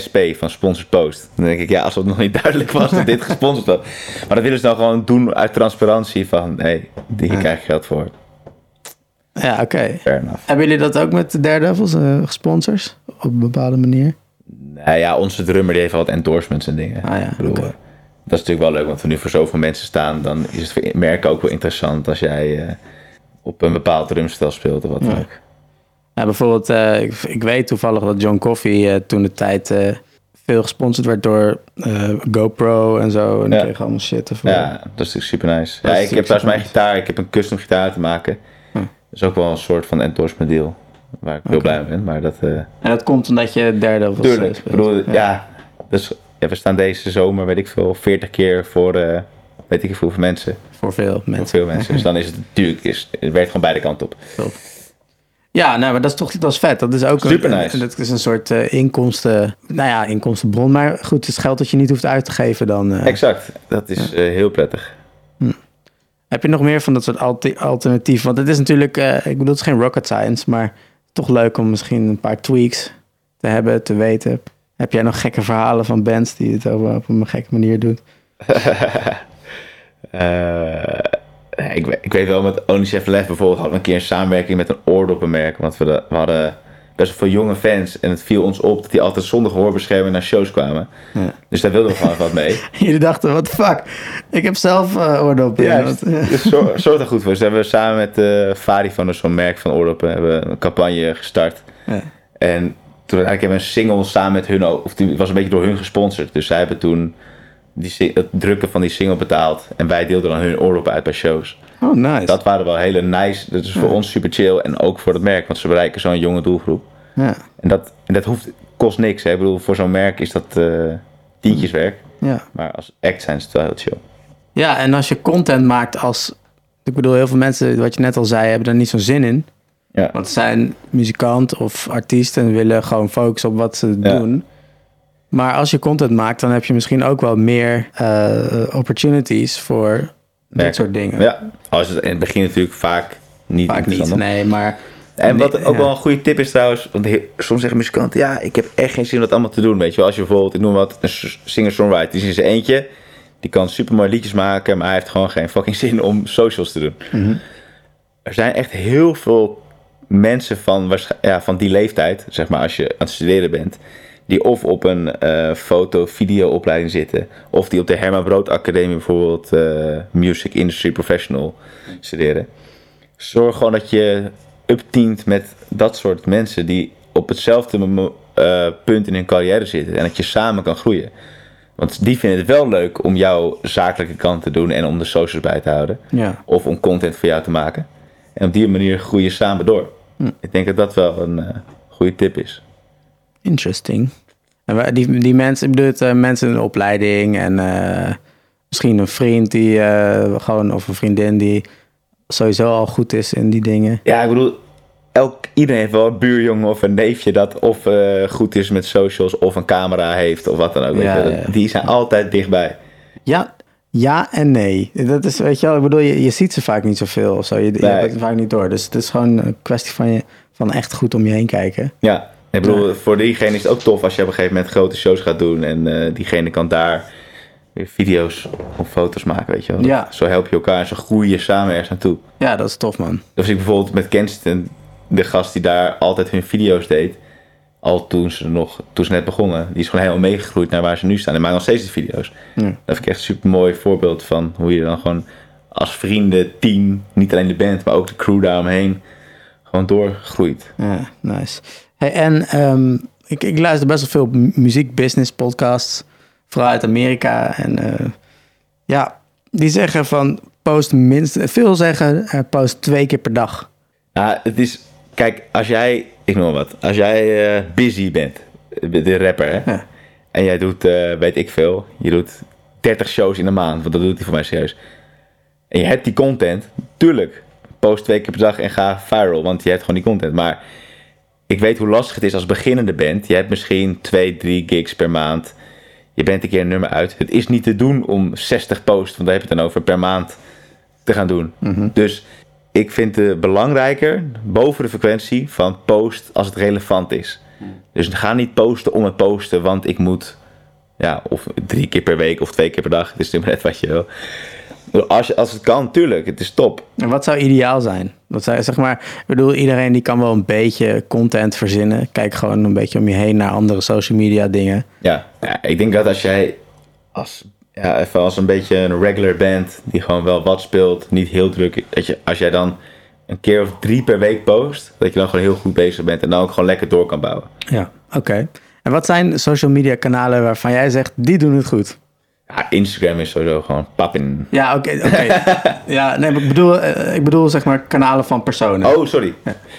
[0.04, 1.30] SP van sponsored post.
[1.36, 3.80] Dan denk ik, ja, als het nog niet duidelijk was dat dit gesponsord was.
[4.28, 7.66] Maar dat willen ze dan gewoon doen uit transparantie van, hé, hey, hier krijg je
[7.66, 8.10] geld voor.
[9.34, 9.98] Ja, oké.
[10.04, 12.98] Hebben jullie dat ook met de Daredevils, eh sponsors?
[13.06, 14.16] Op een bepaalde manier?
[14.86, 17.04] Nou ja, onze drummer die heeft wat endorsements en dingen.
[17.04, 17.72] Ah ja, Ik bedoel.
[18.32, 20.72] Dat is natuurlijk wel leuk, want we nu voor zoveel mensen staan, dan is het
[20.72, 22.74] voor merken ook wel interessant als jij eh,
[23.42, 25.18] op een bepaald drumstel speelt of wat dan Ja.
[25.18, 25.30] ook.
[26.14, 29.74] Ja, bijvoorbeeld, eh, ik, ik weet toevallig dat John Coffey eh, toen de tijd
[30.46, 31.60] veel gesponsord werd door
[32.32, 33.44] GoPro en zo.
[33.44, 33.62] En Ja.
[33.64, 34.50] kreeg allemaal shit ervoor.
[34.50, 35.80] Ja, dat is natuurlijk super nice.
[35.82, 38.38] Dat Ja, ik heb trouwens mijn gitaar, ik heb een custom gitaar te maken.
[38.72, 38.78] Hm.
[38.78, 40.76] Dat is ook wel een soort van endorsement deal,
[41.20, 42.04] waar ik heel blij mee ben.
[42.04, 44.76] Maar dat, En dat komt omdat je Daredevils eh, tuurlijk, ik speelt.
[44.76, 45.48] bedoel, ja.
[45.90, 46.12] dus,
[46.42, 49.22] ja, we staan deze zomer, weet ik veel, 40 keer voor, eh,
[49.68, 50.56] weet ik veel hoeveel mensen.
[50.70, 51.48] Voor veel Voor mensen.
[51.48, 51.94] veel mensen.
[51.94, 54.16] Dus dan is het natuurlijk, is, het werkt gewoon beide kanten op.
[55.52, 56.80] Ja, nou, maar dat is toch dat is vet.
[56.80, 57.74] Dat is ook een, Super nice.
[57.74, 60.72] een- dat is een soort eh, inkomsten, nou ja, inkomstenbron.
[60.72, 62.94] Maar goed, het is geld dat je niet hoeft uit te geven dan.
[62.94, 63.06] eh.
[63.06, 64.96] Exact, dat is heel prettig.
[66.28, 68.26] Heb je nog meer van dat soort alti- alternatieven?
[68.26, 70.74] Want het is natuurlijk, ik bedoel, het is geen rocket science, maar
[71.14, 72.92] toch leuk om misschien een paar tweaks
[73.38, 74.42] te hebben, te weten.
[74.82, 78.00] Heb jij nog gekke verhalen van bands die het op, op een gekke manier doen?
[80.12, 84.02] Eh, ik, ik weet wel, met Only Chef Left bijvoorbeeld hadden we een keer een
[84.02, 85.58] samenwerking met een oordoppenmerk.
[85.58, 86.56] Want we, de- we hadden
[86.96, 88.00] best wel veel jonge fans.
[88.00, 90.88] En het viel ons op dat die altijd zonder gehoorbescherming naar shows kwamen.
[91.14, 91.34] Ja.
[91.50, 92.60] Dus daar wilden we gewoon wat mee.
[92.72, 93.84] Jullie dachten, the fuck?
[94.30, 95.84] Ik heb zelf eh oordoppen.
[95.84, 96.44] Wat- Dus
[96.76, 97.32] zorg, er goed voor.
[97.32, 100.48] Dus hebben we samen met eh Fari van dus zo'n merk van oordoppen hebben we
[100.48, 101.64] een campagne gestart.
[101.86, 102.02] Ja.
[102.38, 102.76] En
[103.12, 103.70] toen uiteindelijk hebben we een
[104.02, 106.34] single samen met hun, ook- of die was een beetje door hun gesponsord.
[106.34, 107.14] Dus zij hebben toen
[107.74, 109.68] die, het drukken van die single betaald.
[109.78, 111.60] En wij deelden dan hun oordoppen uit bij shows.
[111.82, 112.26] Oh, nice.
[112.26, 113.52] Dat waren wel hele nice.
[113.52, 114.58] Dat is voor ons super chill.
[114.58, 116.84] En ook voor het merk, want ze bereiken zo'n jonge doelgroep.
[117.16, 119.24] Ja, En dat, en dat hoeft, kost niks.
[119.24, 119.32] Hè.
[119.32, 120.94] Ik bedoel, voor zo'n merk is dat eh
[121.40, 121.96] tientjeswerk.
[122.20, 122.44] ja.
[122.52, 123.98] Maar als act zijn ze het wel heel chill.
[124.54, 126.34] ja, en als je content maakt als...
[126.84, 129.24] Ik bedoel, heel veel mensen, wat je net al zei, hebben er niet zo'n zin
[129.24, 129.46] in.
[129.94, 134.18] Ja, Want ze zijn muzikant of artiest en willen gewoon focussen op wat ze Ja.
[134.18, 134.44] doen.
[135.30, 140.12] Maar als je content maakt, dan heb je misschien ook wel meer eh, opportunities voor
[140.50, 141.22] dit soort dingen.
[141.22, 141.50] ja.
[141.70, 144.78] Als het in het begin natuurlijk vaak niet Vaak niet, nee, maar...
[145.16, 145.80] En wat ook ja.
[145.80, 149.06] wel een goede tip is trouwens, want soms zeggen muzikanten, ja, ik heb echt geen
[149.06, 149.78] zin om dat allemaal te doen.
[149.78, 151.10] Weet je wel, als je bijvoorbeeld, ik noem wat, een
[151.44, 152.88] singer-songwriter, die is in zijn eentje,
[153.40, 156.72] die kan super mooie liedjes maken, maar hij heeft gewoon geen fucking zin om socials
[156.72, 156.94] te doen.
[157.12, 157.36] Mhm.
[158.24, 159.61] Er zijn echt heel veel
[160.12, 163.78] mensen van, ja, van die leeftijd, zeg maar, als je aan het studeren bent,
[164.26, 169.54] die of op een eh, foto-video-opleiding zitten, of die op de Herman Brood Academie bijvoorbeeld
[169.54, 171.56] eh, Music Industry Professional
[172.00, 172.48] studeren.
[173.18, 174.24] Zorg gewoon dat je
[174.66, 180.04] upteamt met dat soort mensen die op hetzelfde eh, punt in hun carrière zitten en
[180.04, 181.10] dat je samen kan groeien.
[181.76, 185.04] Want die vinden het wel leuk om jouw zakelijke kant te doen en om de
[185.04, 186.00] socials bij te houden.
[186.10, 187.88] Ja, Of om content voor jou te maken.
[188.34, 189.90] En op die manier groei je samen door.
[190.40, 191.56] Ik denk dat dat wel een eh,
[191.88, 192.64] goede tip is.
[193.42, 194.10] interesting.
[194.66, 198.14] En die, die mensen, ik bedoel, het, eh, mensen in de opleiding en eh,
[198.70, 199.80] misschien een vriend die
[200.38, 201.64] gewoon, of een vriendin die
[202.28, 204.00] sowieso al goed is in die dingen.
[204.04, 204.60] Ja, ik bedoel,
[205.12, 207.88] elk, iedereen heeft wel een buurjongen of een neefje dat of
[208.30, 211.02] goed is met socials of een camera heeft of wat dan ook.
[211.02, 211.44] Ja, ja.
[211.52, 212.78] Die zijn altijd dichtbij.
[213.24, 213.56] Ja,
[213.92, 214.92] ja en nee.
[214.94, 217.46] Dat is, weet je wel, ik bedoel, je, je ziet ze vaak niet zoveel of
[217.46, 217.58] zo.
[217.58, 217.92] Je, je Nee.
[217.92, 218.70] hebt het vaak niet door.
[218.70, 221.92] Dus het is gewoon een kwestie van, je, van echt goed om je heen kijken.
[222.00, 224.74] Ja, ik bedoel, voor diegene is het ook tof als je op een gegeven moment
[224.74, 227.04] grote shows gaat doen en eh, diegene kan daar
[227.74, 229.86] weer video's of foto's maken, weet je wel.
[229.86, 230.08] Ja.
[230.12, 232.18] Zo help je elkaar en zo groei je samen ergens naartoe.
[232.38, 233.22] Ja, dat is tof, man.
[233.34, 234.68] Dus ik bijvoorbeeld met Kensington,
[235.08, 237.16] de gast die daar altijd hun video's deed,
[237.82, 240.98] al toen ze nog, toen ze net begonnen, die is gewoon helemaal meegegroeid naar waar
[240.98, 242.32] ze nu staan en maakt nog steeds de video's.
[242.56, 242.64] Ja.
[242.64, 245.26] Dat vind ik echt een super mooi voorbeeld van hoe je dan gewoon
[245.70, 249.02] als vrienden, team, niet alleen de band, maar ook de crew daaromheen,
[249.64, 250.74] gewoon doorgroeit.
[250.78, 251.62] Ja, nice.
[251.98, 252.94] Hey, en ehm,
[253.28, 256.04] ik, ik luister best wel veel mu- muziek-business podcasts,
[256.48, 257.58] vooral uit Amerika.
[257.58, 258.06] En eh,
[258.86, 259.20] ja,
[259.52, 263.70] die zeggen van post minstens, veel zeggen eh, post twee keer per dag.
[264.14, 264.80] Ja, het is,
[265.14, 268.40] kijk, als jij, ik noem wat, als jij eh, busy bent,
[268.82, 269.86] de de rapper, hè, Ja.
[270.32, 272.42] en jij doet, eh, weet ik veel, je doet
[272.80, 274.76] 30 shows in de maand, want dat doet hij voor mij serieus.
[275.68, 277.44] En je hebt die content, tuurlijk,
[277.80, 280.34] post twee keer per dag en ga viral, want je hebt gewoon die content.
[280.34, 280.64] Maar
[281.48, 283.28] ik weet hoe lastig het is als beginnende band.
[283.28, 285.54] Je hebt misschien twee, drie gigs per maand.
[286.14, 287.16] Je bent een keer een nummer uit.
[287.18, 289.82] Het is niet te doen om 60 posts, want daar heb je het dan over,
[289.82, 290.38] per maand
[291.04, 291.54] te gaan doen.
[291.94, 292.26] Dus
[292.72, 297.42] ik vind het belangrijker, boven de frequentie, van post als het relevant is.
[297.94, 300.38] Dus ga niet posten om het posten, want ik moet,
[300.98, 303.12] ja, of drie keer per week of twee keer per dag.
[303.12, 304.06] Het is nu net wat je wil.
[305.08, 306.86] Als, je, als het kan, tuurlijk, het is top.
[306.98, 308.12] En wat zou ideaal zijn?
[308.28, 312.12] Wat zou, zeg maar, ik bedoel, iedereen die kan wel een beetje content verzinnen.
[312.12, 314.86] Kijk gewoon een beetje om je heen naar andere social media dingen.
[315.00, 316.58] Ja, ja ik denk dat als jij
[317.12, 317.46] als,
[317.82, 321.50] ja, even als een beetje een regular band die gewoon wel wat speelt, niet heel
[321.50, 322.78] druk, dat je, als jij dan
[323.28, 326.24] een keer of drie per week post, dat je dan gewoon heel goed bezig bent
[326.24, 327.44] en dan ook gewoon lekker door kan bouwen.
[327.58, 328.48] Ja, oké.
[328.84, 332.00] En wat zijn social media kanalen waarvan jij zegt, die doen het goed?
[332.48, 334.48] Ja, Instagram is sowieso gewoon pappin.
[334.50, 334.92] Ja, oké.
[335.88, 338.96] ja, nee, maar ik bedoel, eh, ik bedoel zeg maar kanalen van personen.
[338.96, 339.34] Oh, sorry.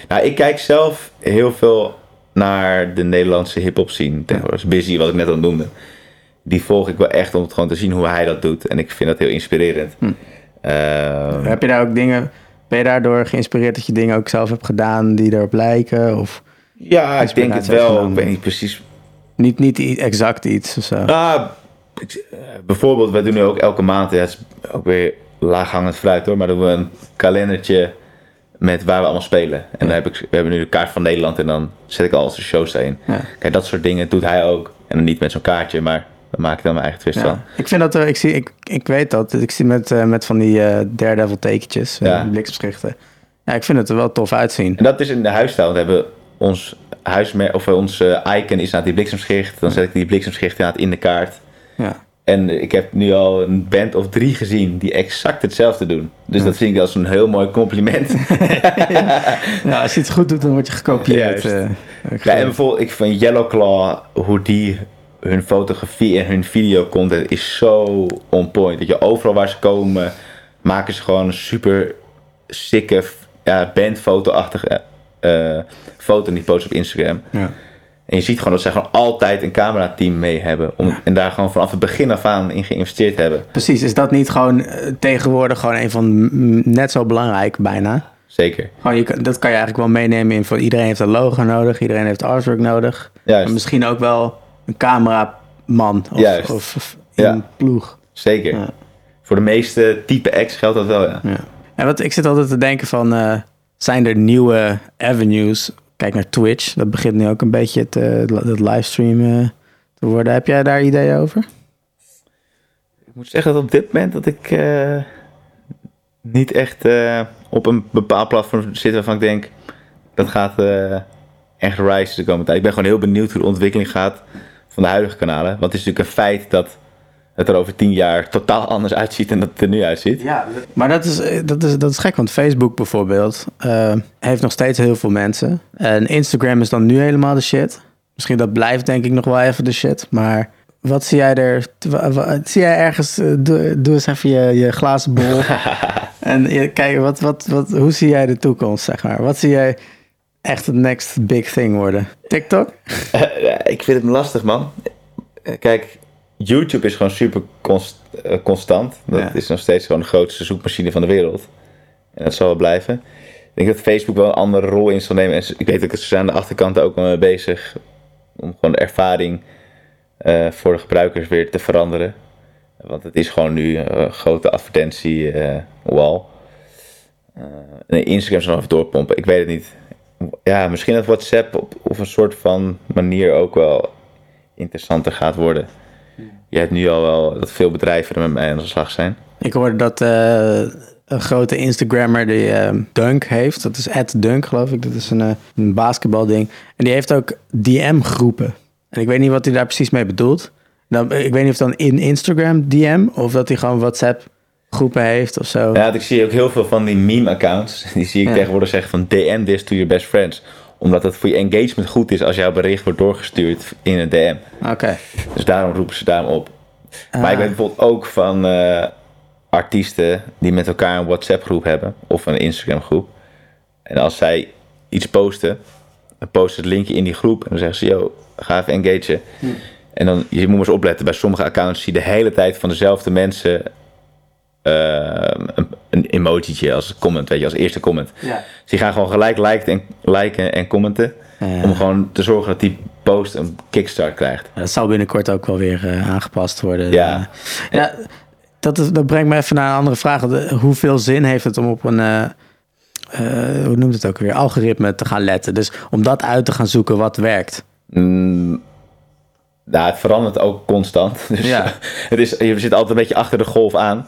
[0.07, 1.99] Nou, ik kijk zelf heel veel
[2.33, 4.65] naar de Nederlandse hip-hop scene tegenwoordig.
[4.65, 5.67] Busy, wat ik net al noemde.
[6.43, 8.67] Die volg ik wel echt om het gewoon te zien hoe hij dat doet.
[8.67, 9.95] En ik vind dat heel inspirerend.
[10.61, 12.31] Ehm, Heb je daar ook dingen,
[12.67, 16.17] ben je daardoor geïnspireerd dat je dingen ook zelf hebt gedaan die erop lijken?
[16.17, 18.07] Of ja, ik denk het wel.
[18.07, 18.81] Ik weet niet precies
[19.35, 20.95] niet, niet exact iets of zo?
[20.95, 21.45] Ah,
[22.65, 26.37] bijvoorbeeld, wij doen nu ook elke maand, ja, het is ook weer laaghangend fruit hoor,
[26.37, 27.93] maar doen we een kalendertje
[28.57, 29.59] met waar we allemaal spelen.
[29.77, 32.13] En dan heb ik, we hebben nu de kaart van Nederland en dan zet ik
[32.13, 32.97] al onze shows erin.
[33.07, 33.21] Ja.
[33.39, 34.73] Kijk, dat soort dingen doet hij ook.
[34.87, 36.05] En dan niet met zo'n kaartje, maar
[36.37, 37.41] maak ik dan mijn eigen twist van.
[37.57, 39.33] Ik vind dat er, ik, zie, ik, ik weet dat.
[39.33, 42.27] Ik zie met, eh, met van die eh Daredevil tekentjes, eh, Ja.
[42.31, 42.95] bliksemschichten.
[43.45, 44.77] Ja, ik vind het er wel tof uitzien.
[44.77, 45.71] En dat is in de huisstijl.
[45.71, 46.05] We hebben
[46.37, 49.59] ons huismerk, of ons eh, icon is naar die bliksemschicht.
[49.59, 51.39] Dan zet ik die bliksemschicht inderdaad in de kaart.
[51.77, 51.95] Ja.
[52.23, 56.11] En ik heb nu al een band of drie gezien die exact hetzelfde doen.
[56.25, 58.11] Dus dat vind ik als een heel mooi compliment.
[59.63, 61.45] ja, als je het goed doet, dan word je gekopieerd.
[61.45, 61.65] Eh.
[62.23, 64.79] Ja, en bijvoorbeeld, ik vind Yellowclaw, hoe die
[65.23, 68.79] hun fotografie en hun videocontent is zo on point.
[68.79, 70.13] Dat je overal waar ze komen,
[70.61, 71.95] maken ze gewoon een super
[72.47, 73.03] sikke
[73.43, 74.81] ja, bandfoto-achtige
[75.19, 75.59] eh,
[75.97, 77.21] foto die posten op Instagram.
[77.29, 77.51] ja.
[78.05, 80.71] En je ziet gewoon dat ze gewoon altijd een camerateam mee hebben.
[80.75, 83.43] Om, En daar gewoon vanaf het begin af aan in geïnvesteerd hebben.
[83.51, 86.29] Precies, is dat niet gewoon eh, tegenwoordig gewoon een van
[86.73, 88.11] net zo belangrijk bijna?
[88.25, 88.69] Zeker.
[88.81, 92.05] Gewoon, je, dat kan je eigenlijk wel meenemen in iedereen heeft een logo nodig, iedereen
[92.05, 93.11] heeft artwork nodig.
[93.23, 93.53] Juist.
[93.53, 96.49] Misschien ook wel een cameraman of, Juist.
[96.49, 97.49] of, of in Ja.
[97.57, 97.99] ploeg.
[98.11, 98.53] Zeker.
[98.59, 98.69] Ja.
[99.21, 101.19] Voor de meeste type acts geldt dat wel, ja.
[101.23, 101.37] Ja.
[101.75, 103.41] En wat ik zit altijd te denken van, eh,
[103.77, 105.71] zijn er nieuwe avenues?
[105.95, 107.93] Kijk naar Twitch, dat begint nu ook een beetje het,
[108.45, 109.53] het livestreamen
[109.99, 110.33] te worden.
[110.33, 111.45] Heb jij daar ideeën over?
[113.05, 114.97] Ik moet zeggen dat op dit moment dat ik eh,
[116.21, 119.49] niet echt eh, op een bepaald platform zit waarvan ik denk
[120.13, 120.59] dat gaat
[121.57, 122.57] echt rise de komende tijd.
[122.57, 124.23] Ik ben gewoon heel benieuwd hoe de ontwikkeling gaat
[124.73, 125.49] van de huidige kanalen.
[125.59, 126.67] Want het is natuurlijk een feit dat
[127.35, 130.21] het er over tien jaar totaal anders uitziet dan dat het er nu uitziet.
[130.21, 134.51] Ja, maar dat is, dat is, dat is gek, want Facebook bijvoorbeeld eh, heeft nog
[134.51, 135.61] steeds heel veel mensen.
[135.77, 137.81] En Instagram is dan nu helemaal de shit.
[138.15, 140.49] Misschien dat blijft denk ik nog wel even de shit, maar
[140.81, 141.65] wat zie jij er?
[141.89, 145.39] wa- wa- Zie jij ergens, eh, doe, doe eens even je, je glazen bol.
[146.19, 149.23] en je, kijk, wat, wat, wat, hoe zie jij de toekomst, zeg maar?
[149.23, 149.77] Wat zie jij
[150.43, 152.07] echt het next big thing worden?
[152.27, 152.69] TikTok?
[153.11, 154.71] Eh, ik vind het lastig, man.
[155.43, 155.97] Eh, Kijk,
[156.37, 158.95] YouTube is gewoon super const- eh, constant.
[159.05, 159.33] Dat Ja.
[159.33, 161.47] is nog steeds gewoon de grootste zoekmachine van de wereld.
[162.13, 162.93] En dat zal wel blijven.
[163.25, 165.35] Ik denk dat Facebook wel een andere rol in zal nemen.
[165.35, 167.77] En ik weet dat ze zijn aan de achterkant ook wel mee bezig
[168.35, 169.41] om gewoon de ervaring
[170.17, 172.13] eh, voor de gebruikers weer te veranderen.
[172.77, 176.21] Want het is gewoon nu een grote advertentie eh, wall.
[177.33, 177.43] Eh,
[177.87, 179.17] en Instagram zal nog even doorpompen.
[179.17, 179.67] Ik weet het niet.
[180.43, 183.93] Ja, misschien dat WhatsApp op, een soort van manier ook wel
[184.55, 185.67] interessanter gaat worden.
[186.49, 189.17] Je hebt nu al wel dat veel bedrijven er met mij aan de slag zijn.
[189.39, 190.59] Ik hoorde dat eh,
[191.05, 193.63] een grote Instagrammer die eh, Dunk heeft.
[193.63, 194.81] Dat is Dunk, geloof ik.
[194.81, 196.49] Dat is een, eh, een basketbalding.
[196.75, 198.53] En die heeft ook DM-groepen.
[198.89, 200.51] En ik weet niet wat hij daar precies mee bedoelt.
[200.89, 204.23] Dan, ik weet niet of dan in Instagram DM of dat hij gewoon WhatsApp
[204.73, 205.73] groepen heeft of zo.
[205.73, 207.85] Ja, ik zie ook heel veel van die meme-accounts.
[207.93, 208.33] Die zie ik Ja.
[208.33, 210.41] tegenwoordig zeggen van DM this to your best friends.
[210.77, 214.35] Omdat het voor je engagement goed is als jouw bericht wordt doorgestuurd in een DM.
[214.71, 214.97] Oké.
[215.33, 216.49] Dus daarom roepen ze daarom op.
[217.11, 217.31] Maar Ah.
[217.31, 218.87] ik weet bijvoorbeeld ook van eh,
[219.49, 221.95] artiesten die met elkaar een WhatsApp groep hebben.
[222.07, 223.09] Of een Instagram groep.
[223.83, 224.47] En als zij
[224.89, 225.59] iets posten,
[226.19, 227.43] dan posten ze het linkje in die groep.
[227.43, 229.21] En dan zeggen ze, yo, ga even engagen.
[229.93, 232.57] En dan, je moet maar eens opletten, bij sommige accounts zie je de hele tijd
[232.57, 233.61] van dezelfde mensen
[234.63, 238.11] een, een emojietje als comment, weet je, als eerste comment.
[238.19, 238.35] Ja.
[238.61, 241.13] Dus die gaan gewoon gelijk liken en, liken en commenten.
[241.39, 241.63] Ja.
[241.63, 244.49] Om gewoon te zorgen dat die post een kickstart krijgt.
[244.55, 246.91] Dat zal binnenkort ook wel weer eh, aangepast worden.
[246.91, 247.29] Ja.
[247.71, 247.91] Eh, ja
[248.59, 250.27] dat, is, dat brengt me even naar een andere vraag.
[250.27, 254.33] De- hoeveel zin heeft het om op een, eh, eh, hoe noemt het ook weer,
[254.33, 255.53] algoritme te gaan letten?
[255.53, 257.63] Dus om dat uit te gaan zoeken wat werkt.
[257.89, 258.61] Mm,
[259.63, 261.19] nou, het verandert ook constant.
[261.29, 261.73] Dus Ja.
[262.09, 264.07] het is, je zit altijd een beetje achter de golf aan.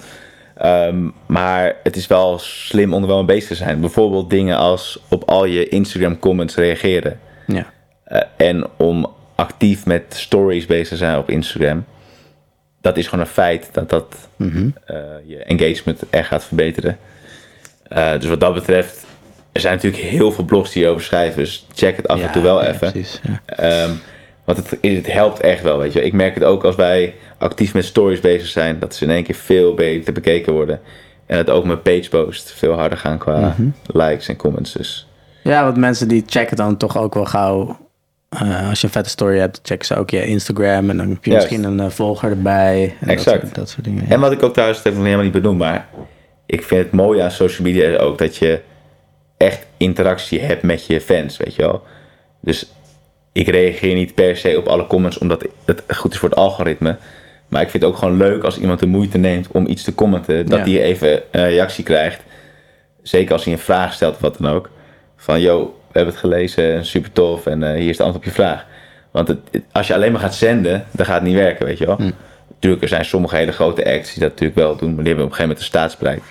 [0.56, 3.80] Ehm, maar het is wel slim om er wel mee bezig te zijn.
[3.80, 7.20] Bijvoorbeeld dingen als op al je Instagram comments reageren.
[7.48, 7.74] Ja.
[8.04, 11.86] Eh, en om actief met stories bezig te zijn op Instagram.
[12.82, 16.98] Dat is gewoon een feit dat dat eh, je engagement echt gaat verbeteren.
[17.88, 19.06] Eh, dus wat dat betreft,
[19.52, 21.44] er zijn natuurlijk heel veel blogs die hierover schrijven.
[21.44, 22.92] Dus check het af en toe wel ja, even.
[22.92, 23.42] Precies, ja.
[23.46, 23.92] Ehm,
[24.46, 26.02] want het, het helpt echt wel, weet je.
[26.04, 29.24] Ik merk het ook als wij actief met stories bezig zijn, dat ze in één
[29.24, 30.80] keer veel beter bekeken worden.
[31.26, 33.56] En dat ook mijn page post veel harder gaan qua
[33.86, 34.74] likes en comments.
[34.74, 35.08] Dus
[35.44, 37.78] ja, want mensen die checken dan toch ook wel gauw.
[38.30, 40.90] eh, als je een vette story hebt, checken ze ook je Instagram.
[40.90, 41.50] En dan heb je Juist.
[41.50, 42.96] misschien een eh, volger erbij.
[43.00, 43.26] En Exact.
[43.42, 44.04] Dat, soort- dat soort dingen.
[44.08, 44.10] ja.
[44.14, 45.88] En wat ik ook dat heb nog helemaal niet benoemd, maar
[46.46, 48.62] ik vind het mooie aan social media ook dat je
[49.38, 51.84] echt interactie hebt met je fans, weet je wel.
[52.42, 52.72] Dus
[53.36, 56.96] ik reageer niet per se op alle comments omdat het goed is voor het algoritme.
[57.48, 59.96] Maar ik vind het ook gewoon leuk als iemand de moeite neemt om iets te
[59.96, 60.72] commenten, dat Ja.
[60.74, 62.22] hij even een reactie krijgt.
[63.02, 64.70] Zeker als hij een vraag stelt of wat dan ook.
[65.16, 68.32] Van, yo, we hebben het gelezen, super tof en eh, hier is de antwoord op
[68.34, 68.66] je vraag.
[69.12, 71.78] Want het, het- als je alleen maar gaat zenden, dan gaat het niet werken, weet
[71.78, 71.98] je wel.
[72.50, 75.26] Natuurlijk, er zijn sommige hele grote acts die dat natuurlijk wel doen, maar die hebben
[75.26, 76.22] op een gegeven moment een staatsbereik.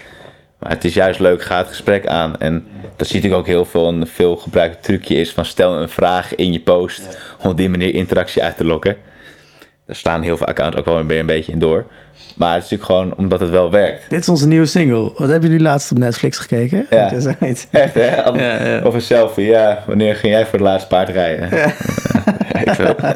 [0.65, 2.37] Maar het is juist leuk, ga het gesprek aan.
[2.39, 5.89] En dat zie ik ook heel veel, een veel gebruikt trucje is van stel een
[5.89, 8.97] vraag in je post om op die manier interactie uit te lokken.
[9.87, 11.87] Daar slaan heel veel accounts ook wel weer een beetje in door.
[12.37, 14.11] Maar het is natuurlijk gewoon omdat het wel werkt.
[14.11, 15.13] Dit is onze nieuwe single.
[15.17, 16.87] Wat hebben jullie laatst op Netflix gekeken?
[16.91, 17.13] Ja.
[17.71, 18.23] Echt, hè?
[18.23, 18.81] Al- Ja, ja.
[18.85, 19.83] Of een selfie, ja.
[19.87, 21.49] Wanneer ging jij voor het laatste paard rijden?
[22.65, 22.95] Veel.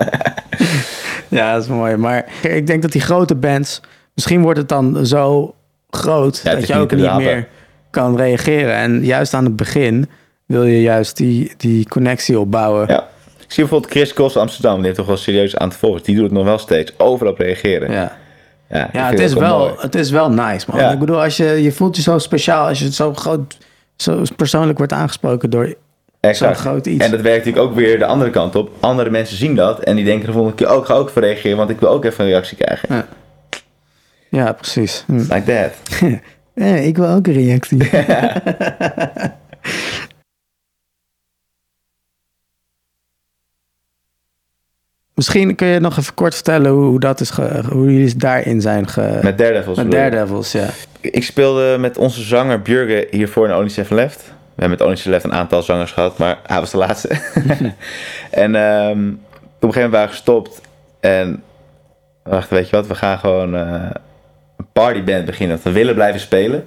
[1.29, 1.97] Ja, dat is mooi.
[1.97, 3.81] Maar ik denk dat die grote bands...
[4.15, 5.55] Misschien wordt het dan zo
[5.91, 6.41] groot...
[6.45, 7.49] Ja, dat je ook niet meer
[7.91, 8.75] kan reageren.
[8.75, 10.09] En juist aan het begin
[10.47, 12.87] wil je juist die, die connectie opbouwen.
[12.89, 13.09] Ja.
[13.39, 16.03] Ik zie bijvoorbeeld Chris Kos Amsterdam, die heeft toch wel serieus aan het volgen.
[16.03, 16.93] Die doet het nog wel steeds.
[16.97, 17.93] Overal op reageren.
[17.93, 18.17] Ja,
[18.69, 19.73] Ja, ik het, is wel, mooi.
[19.79, 20.81] het is wel nice, man.
[20.81, 20.91] Ja.
[20.93, 22.67] Ik bedoel, als je, je voelt je zo speciaal...
[22.67, 23.57] als je het zo groot...
[23.97, 25.75] zo persoonlijk wordt aangesproken door...
[26.21, 27.05] Zo'n groot iets.
[27.05, 28.71] En dat werkt natuurlijk ook weer de andere kant op.
[28.81, 31.57] Andere mensen zien dat en die denken de volgende keer ook, ga ook even reageren,
[31.57, 32.95] want ik wil ook even een reactie krijgen.
[32.95, 33.07] Ja.
[34.31, 35.05] Ja, precies.
[35.07, 35.17] Hm.
[35.17, 35.73] Like that.
[36.59, 37.79] Eh, ik wil ook een reactie.
[45.15, 48.89] Misschien kun je nog even kort vertellen hoe, dat is ge- hoe jullie daarin zijn
[48.89, 49.19] ge...
[49.23, 49.77] Met Daredevils.
[49.77, 49.91] met?
[49.91, 50.67] Daredevils, ja.
[51.01, 54.23] Ik speelde met onze zanger Björge hiervoor in Only Seven Left.
[54.27, 54.33] We
[54.65, 57.09] hebben met Only Seven Left een aantal zangers gehad, maar hij was de laatste.
[58.31, 60.61] en ehm, op een gegeven moment waren we gestopt.
[61.01, 61.43] En
[62.25, 63.91] we dachten, weet je wat, we gaan gewoon eh,
[64.59, 65.57] een partyband beginnen.
[65.57, 66.65] Dat we willen blijven spelen.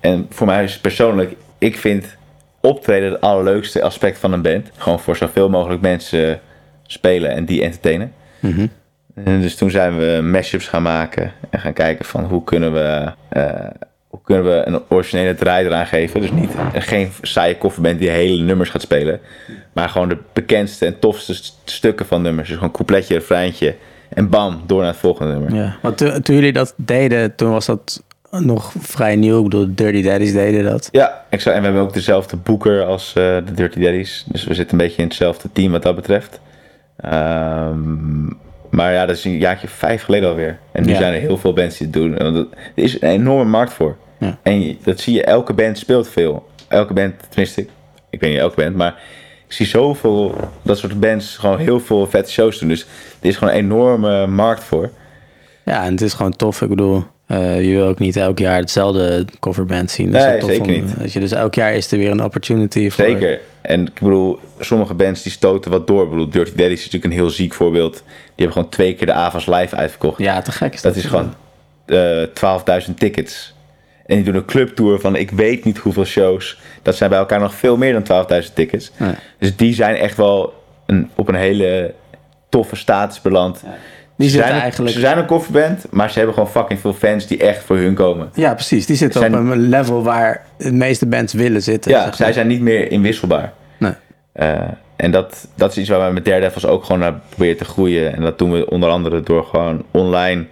[0.00, 2.16] En voor mij is persoonlijk, ik vind
[2.60, 4.70] optreden het allerleukste aspect van een band.
[4.76, 6.40] Gewoon voor zoveel mogelijk mensen
[6.86, 8.12] spelen en die entertainen.
[9.24, 13.12] En dus toen zijn we mashups gaan maken en gaan kijken van hoe kunnen we,
[13.28, 13.66] eh,
[14.08, 16.20] hoe kunnen we een originele draai eraan geven.
[16.20, 19.20] Dus niet, geen saaie kofferband die hele nummers gaat spelen.
[19.72, 22.48] Maar gewoon de bekendste en tofste st- stukken van nummers.
[22.48, 23.74] Dus gewoon coupletje, refreintje
[24.08, 25.54] en bam, door naar het volgende nummer.
[25.54, 25.76] ja.
[25.82, 29.36] Want to- toen jullie dat deden, toen was dat nog vrij nieuw.
[29.38, 30.88] Ik bedoel, Dirty Daddies deden dat.
[30.92, 31.54] Ja, exact.
[31.56, 34.24] En we hebben ook dezelfde boeker als eh, de Dirty Daddies.
[34.28, 36.40] Dus we zitten een beetje in hetzelfde team wat dat betreft.
[36.96, 38.24] Ehm,
[38.70, 40.58] maar ja, dat is een jaartje vijf geleden alweer.
[40.72, 40.98] En nu Ja.
[40.98, 42.18] zijn er heel veel bands die het doen.
[42.18, 43.96] En dat- Er is een enorme markt voor.
[44.18, 44.38] Ja.
[44.42, 46.48] En dat zie je, elke band speelt veel.
[46.68, 47.66] Elke band, tenminste,
[48.10, 48.94] ik weet niet elke band, maar
[49.48, 52.68] ik zie zoveel, dat soort bands gewoon heel veel vette shows doen.
[52.68, 52.80] Dus
[53.20, 54.90] er is gewoon een enorme markt voor.
[55.64, 56.62] Ja, en het is gewoon tof.
[56.62, 60.10] Ik bedoel, eh, je wil ook niet elk jaar hetzelfde coverband zien.
[60.10, 60.96] Nee, is wel tof zeker om- niet.
[60.96, 63.04] Weet je, dus elk jaar is er weer een opportunity voor.
[63.04, 63.40] Zeker.
[63.60, 66.04] En ik bedoel, sommige bands die stoten wat door.
[66.04, 67.92] Ik bedoel, Dirty Daddies is natuurlijk een heel ziek voorbeeld.
[67.94, 68.02] Die
[68.34, 70.18] hebben gewoon twee keer de Avas live uitverkocht.
[70.18, 70.94] Ja, te gek is dat.
[70.94, 71.34] Dat is gewoon
[71.86, 73.54] eh 12.000 tickets.
[74.08, 76.58] En die doen een clubtour van ik weet niet hoeveel shows.
[76.82, 78.92] Dat zijn bij elkaar nog veel meer dan 12.000 tickets.
[78.96, 79.14] Ja.
[79.38, 80.54] Dus die zijn echt wel
[80.86, 81.94] een, op een hele
[82.48, 83.62] toffe status beland.
[84.16, 87.26] Die ze, zijn, eigenlijk- ze zijn een kofferband, maar ze hebben gewoon fucking veel fans
[87.26, 88.30] die echt voor hun komen.
[88.34, 88.86] Ja, precies.
[88.86, 91.90] Die zitten Zijn- op een level waar de meeste bands willen zitten.
[91.90, 92.16] Ja, zeg maar.
[92.16, 93.52] zij zijn niet meer inwisselbaar.
[93.78, 93.92] Nee.
[94.32, 94.60] Eh,
[94.96, 98.14] en dat, dat is iets waar wij met Daredevils ook gewoon naar proberen te groeien.
[98.14, 100.46] En dat doen we onder andere door gewoon online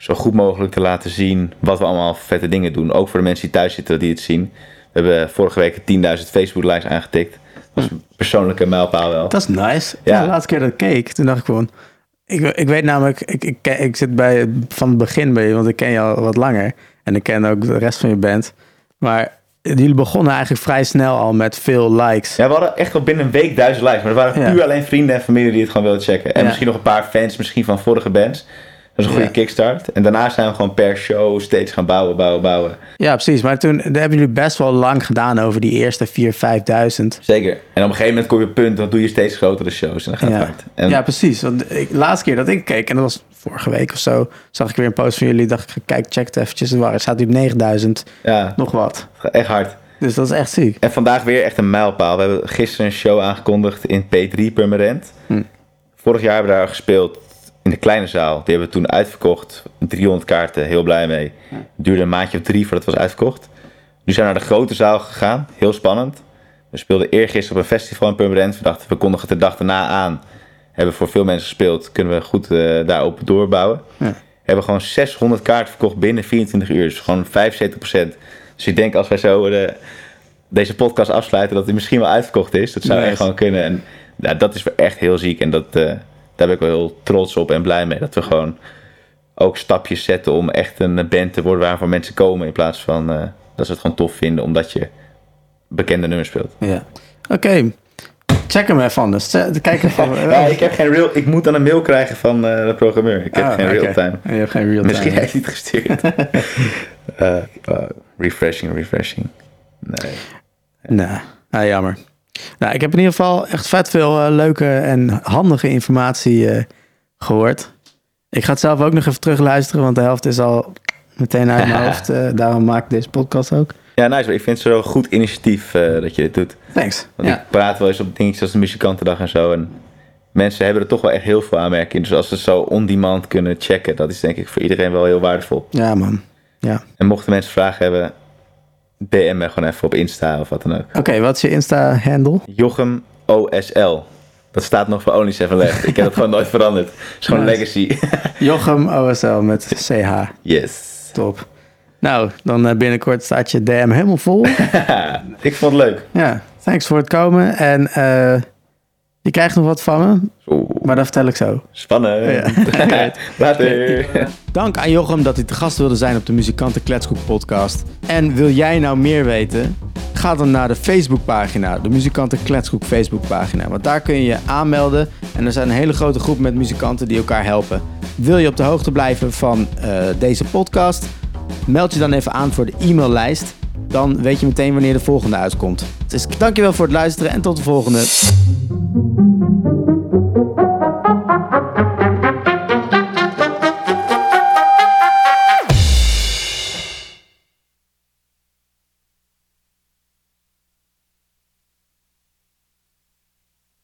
[0.00, 2.92] zo goed mogelijk te laten zien wat we allemaal vette dingen doen.
[2.92, 4.52] Ook voor de mensen die thuis zitten, die het zien.
[4.92, 5.82] We hebben vorige week 10.000
[6.30, 7.32] Facebook likes aangetikt.
[7.54, 9.28] Dat was een persoonlijke mijlpaal wel.
[9.28, 9.96] Dat is nice.
[10.04, 10.14] Ja.
[10.14, 10.20] Ja.
[10.22, 11.70] de laatste keer dat ik keek, toen dacht ik gewoon...
[12.26, 15.68] Ik, ik weet namelijk, ik, ik, ik zit bij, van het begin bij je, want
[15.68, 16.72] ik ken je al wat langer.
[17.04, 18.54] En ik ken ook de rest van je band.
[18.98, 19.32] Maar
[19.62, 22.36] jullie begonnen eigenlijk vrij snel al met veel likes.
[22.36, 24.02] Ja, we hadden echt al binnen een week duizend likes.
[24.02, 24.50] Maar er waren Ja.
[24.50, 26.32] puur alleen vrienden en familie die het gewoon wilden checken.
[26.34, 26.46] En Ja.
[26.46, 28.46] misschien nog een paar fans, misschien van vorige bands.
[29.00, 29.30] Is een goede Ja.
[29.32, 29.92] kickstart.
[29.92, 32.76] En daarna zijn we gewoon per show steeds gaan bouwen, bouwen, bouwen.
[32.96, 33.42] Ja, precies.
[33.42, 37.18] Maar toen hebben jullie best wel lang gedaan over die eerste 4.000, 5.000.
[37.20, 37.52] Zeker.
[37.52, 39.70] En op een gegeven moment kom je op het punt, dan doe je steeds grotere
[39.70, 40.04] shows.
[40.06, 40.44] En dan gaat het Ja.
[40.44, 40.62] hard.
[40.74, 41.42] En ja, precies.
[41.42, 44.28] Want ik, de laatste keer dat ik keek, en dat was vorige week of zo,
[44.50, 45.46] zag ik weer een post van jullie.
[45.46, 46.70] Dacht ik, kijk, check het eventjes.
[46.70, 49.06] Het waren- staat op 9000, ja, nog wat.
[49.18, 49.76] het echt hard.
[49.98, 50.76] Dus dat is echt ziek.
[50.80, 52.16] En vandaag weer echt een mijlpaal.
[52.16, 55.12] We hebben gisteren een show aangekondigd in P3 Permanent.
[55.26, 55.42] Hm.
[55.96, 57.18] Vorig jaar hebben we daar gespeeld
[57.62, 58.34] in de kleine zaal.
[58.44, 59.62] Die hebben we toen uitverkocht.
[59.78, 61.32] 300 kaarten, heel blij mee.
[61.48, 63.48] Het duurde een maandje of drie voordat het was uitverkocht.
[64.04, 65.48] Nu zijn we naar de grote zaal gegaan.
[65.54, 66.22] Heel spannend.
[66.70, 68.56] We speelden eergisteren op een festival in Permanent.
[68.56, 70.22] We dachten, we kondigen het de dag daarna aan.
[70.72, 71.92] Hebben voor veel mensen gespeeld.
[71.92, 73.80] Kunnen we goed eh, daarop doorbouwen.
[73.96, 74.06] Ja.
[74.06, 76.82] We hebben gewoon 600 kaarten verkocht binnen 24 uur.
[76.82, 77.28] Dus gewoon 75%.
[78.56, 79.74] Dus ik denk als wij zo de,
[80.48, 82.72] deze podcast afsluiten, dat hij misschien wel uitverkocht is.
[82.72, 83.62] Dat zou echt gewoon kunnen.
[83.62, 83.84] En
[84.16, 85.40] ja, dat is echt heel ziek.
[85.40, 85.92] En dat, eh,
[86.40, 87.98] daar ben ik wel heel trots op en blij mee.
[87.98, 88.58] Dat we gewoon
[89.34, 92.46] ook stapjes zetten om echt een band te worden waarvoor mensen komen.
[92.46, 93.22] In plaats van eh,
[93.56, 94.88] dat ze het gewoon tof vinden omdat je
[95.68, 96.54] bekende nummers speelt.
[96.58, 96.84] Ja.
[97.30, 97.70] Oké.
[98.46, 99.30] Check hem even anders.
[99.30, 100.10] Ze- Kijk even.
[100.30, 103.24] Ja, ik, heb geen real, ik moet dan een mail krijgen van eh, de programmeur.
[103.24, 104.18] Ik heb Ah, geen real-time.
[104.24, 106.00] Je hebt geen real Misschien heeft hij het gestuurd.
[107.16, 107.36] Eh,
[108.18, 109.26] refreshing, refreshing.
[109.78, 110.12] Nee.
[110.82, 111.16] Nee,
[111.50, 111.98] nou, jammer.
[112.58, 116.62] Nou, ik heb in ieder geval echt vet veel eh, leuke en handige informatie eh,
[117.18, 117.72] gehoord.
[118.30, 120.72] Ik ga het zelf ook nog even terugluisteren, want de helft is al
[121.16, 122.08] meteen uit mijn hoofd.
[122.08, 123.70] eh, daarom maak ik deze podcast ook.
[123.94, 124.24] Ja, nice.
[124.24, 126.56] maar Ik vind het zo'n goed initiatief eh, dat je dit doet.
[126.74, 127.06] Thanks.
[127.16, 127.34] Want Ja.
[127.36, 129.52] ik praat wel eens op dingetjes als de muzikantendag en zo.
[129.52, 129.70] En
[130.32, 132.02] mensen hebben er toch wel echt heel veel aanmerking.
[132.02, 135.04] Dus als ze het zo on-demand kunnen checken, dat is denk ik voor iedereen wel
[135.04, 135.66] heel waardevol.
[135.70, 136.20] ja, man.
[136.58, 136.82] Ja.
[136.96, 138.12] En mochten mensen vragen hebben,
[139.08, 140.84] DM me gewoon even op Insta of wat dan ook.
[140.98, 142.40] Oké, wat is je Insta-handle?
[142.46, 143.98] Jochem OSL.
[144.50, 145.86] Dat staat nog voor Only Seven Left.
[145.86, 146.86] Ik heb het gewoon nooit veranderd.
[146.86, 147.58] Het is gewoon Nice.
[147.58, 147.98] legacy.
[148.44, 150.10] Jochem OSL met CH.
[150.42, 150.88] yes.
[151.12, 151.46] Top.
[151.98, 154.46] Nou, dan eh, binnenkort staat je DM helemaal vol.
[155.40, 156.04] ik vond het leuk.
[156.10, 157.56] ja, thanks voor het komen.
[157.56, 158.40] En eh,
[159.22, 160.20] je krijgt nog wat van me,
[160.54, 161.62] Oeh, maar dat vertel ik zo.
[161.70, 162.24] spannend.
[162.24, 163.12] Ja.
[163.38, 164.06] Later.
[164.52, 167.82] Dank aan Jochem dat hij te gast wilde zijn op de Muzikanten Kletskoek podcast.
[168.06, 169.76] En wil jij nou meer weten?
[170.12, 173.68] Ga dan naar de Facebookpagina, de Muzikanten Kletskoek Facebookpagina.
[173.68, 177.08] Want daar kun je je aanmelden en er zijn een hele grote groep met muzikanten
[177.08, 177.82] die elkaar helpen.
[178.14, 181.06] Wil je op de hoogte blijven van eh, deze podcast?
[181.66, 183.54] Meld je dan even aan voor de e-maillijst.
[183.88, 185.84] Dan weet je meteen wanneer de volgende uitkomt.
[186.06, 188.04] Dus dankjewel voor het luisteren en tot de volgende.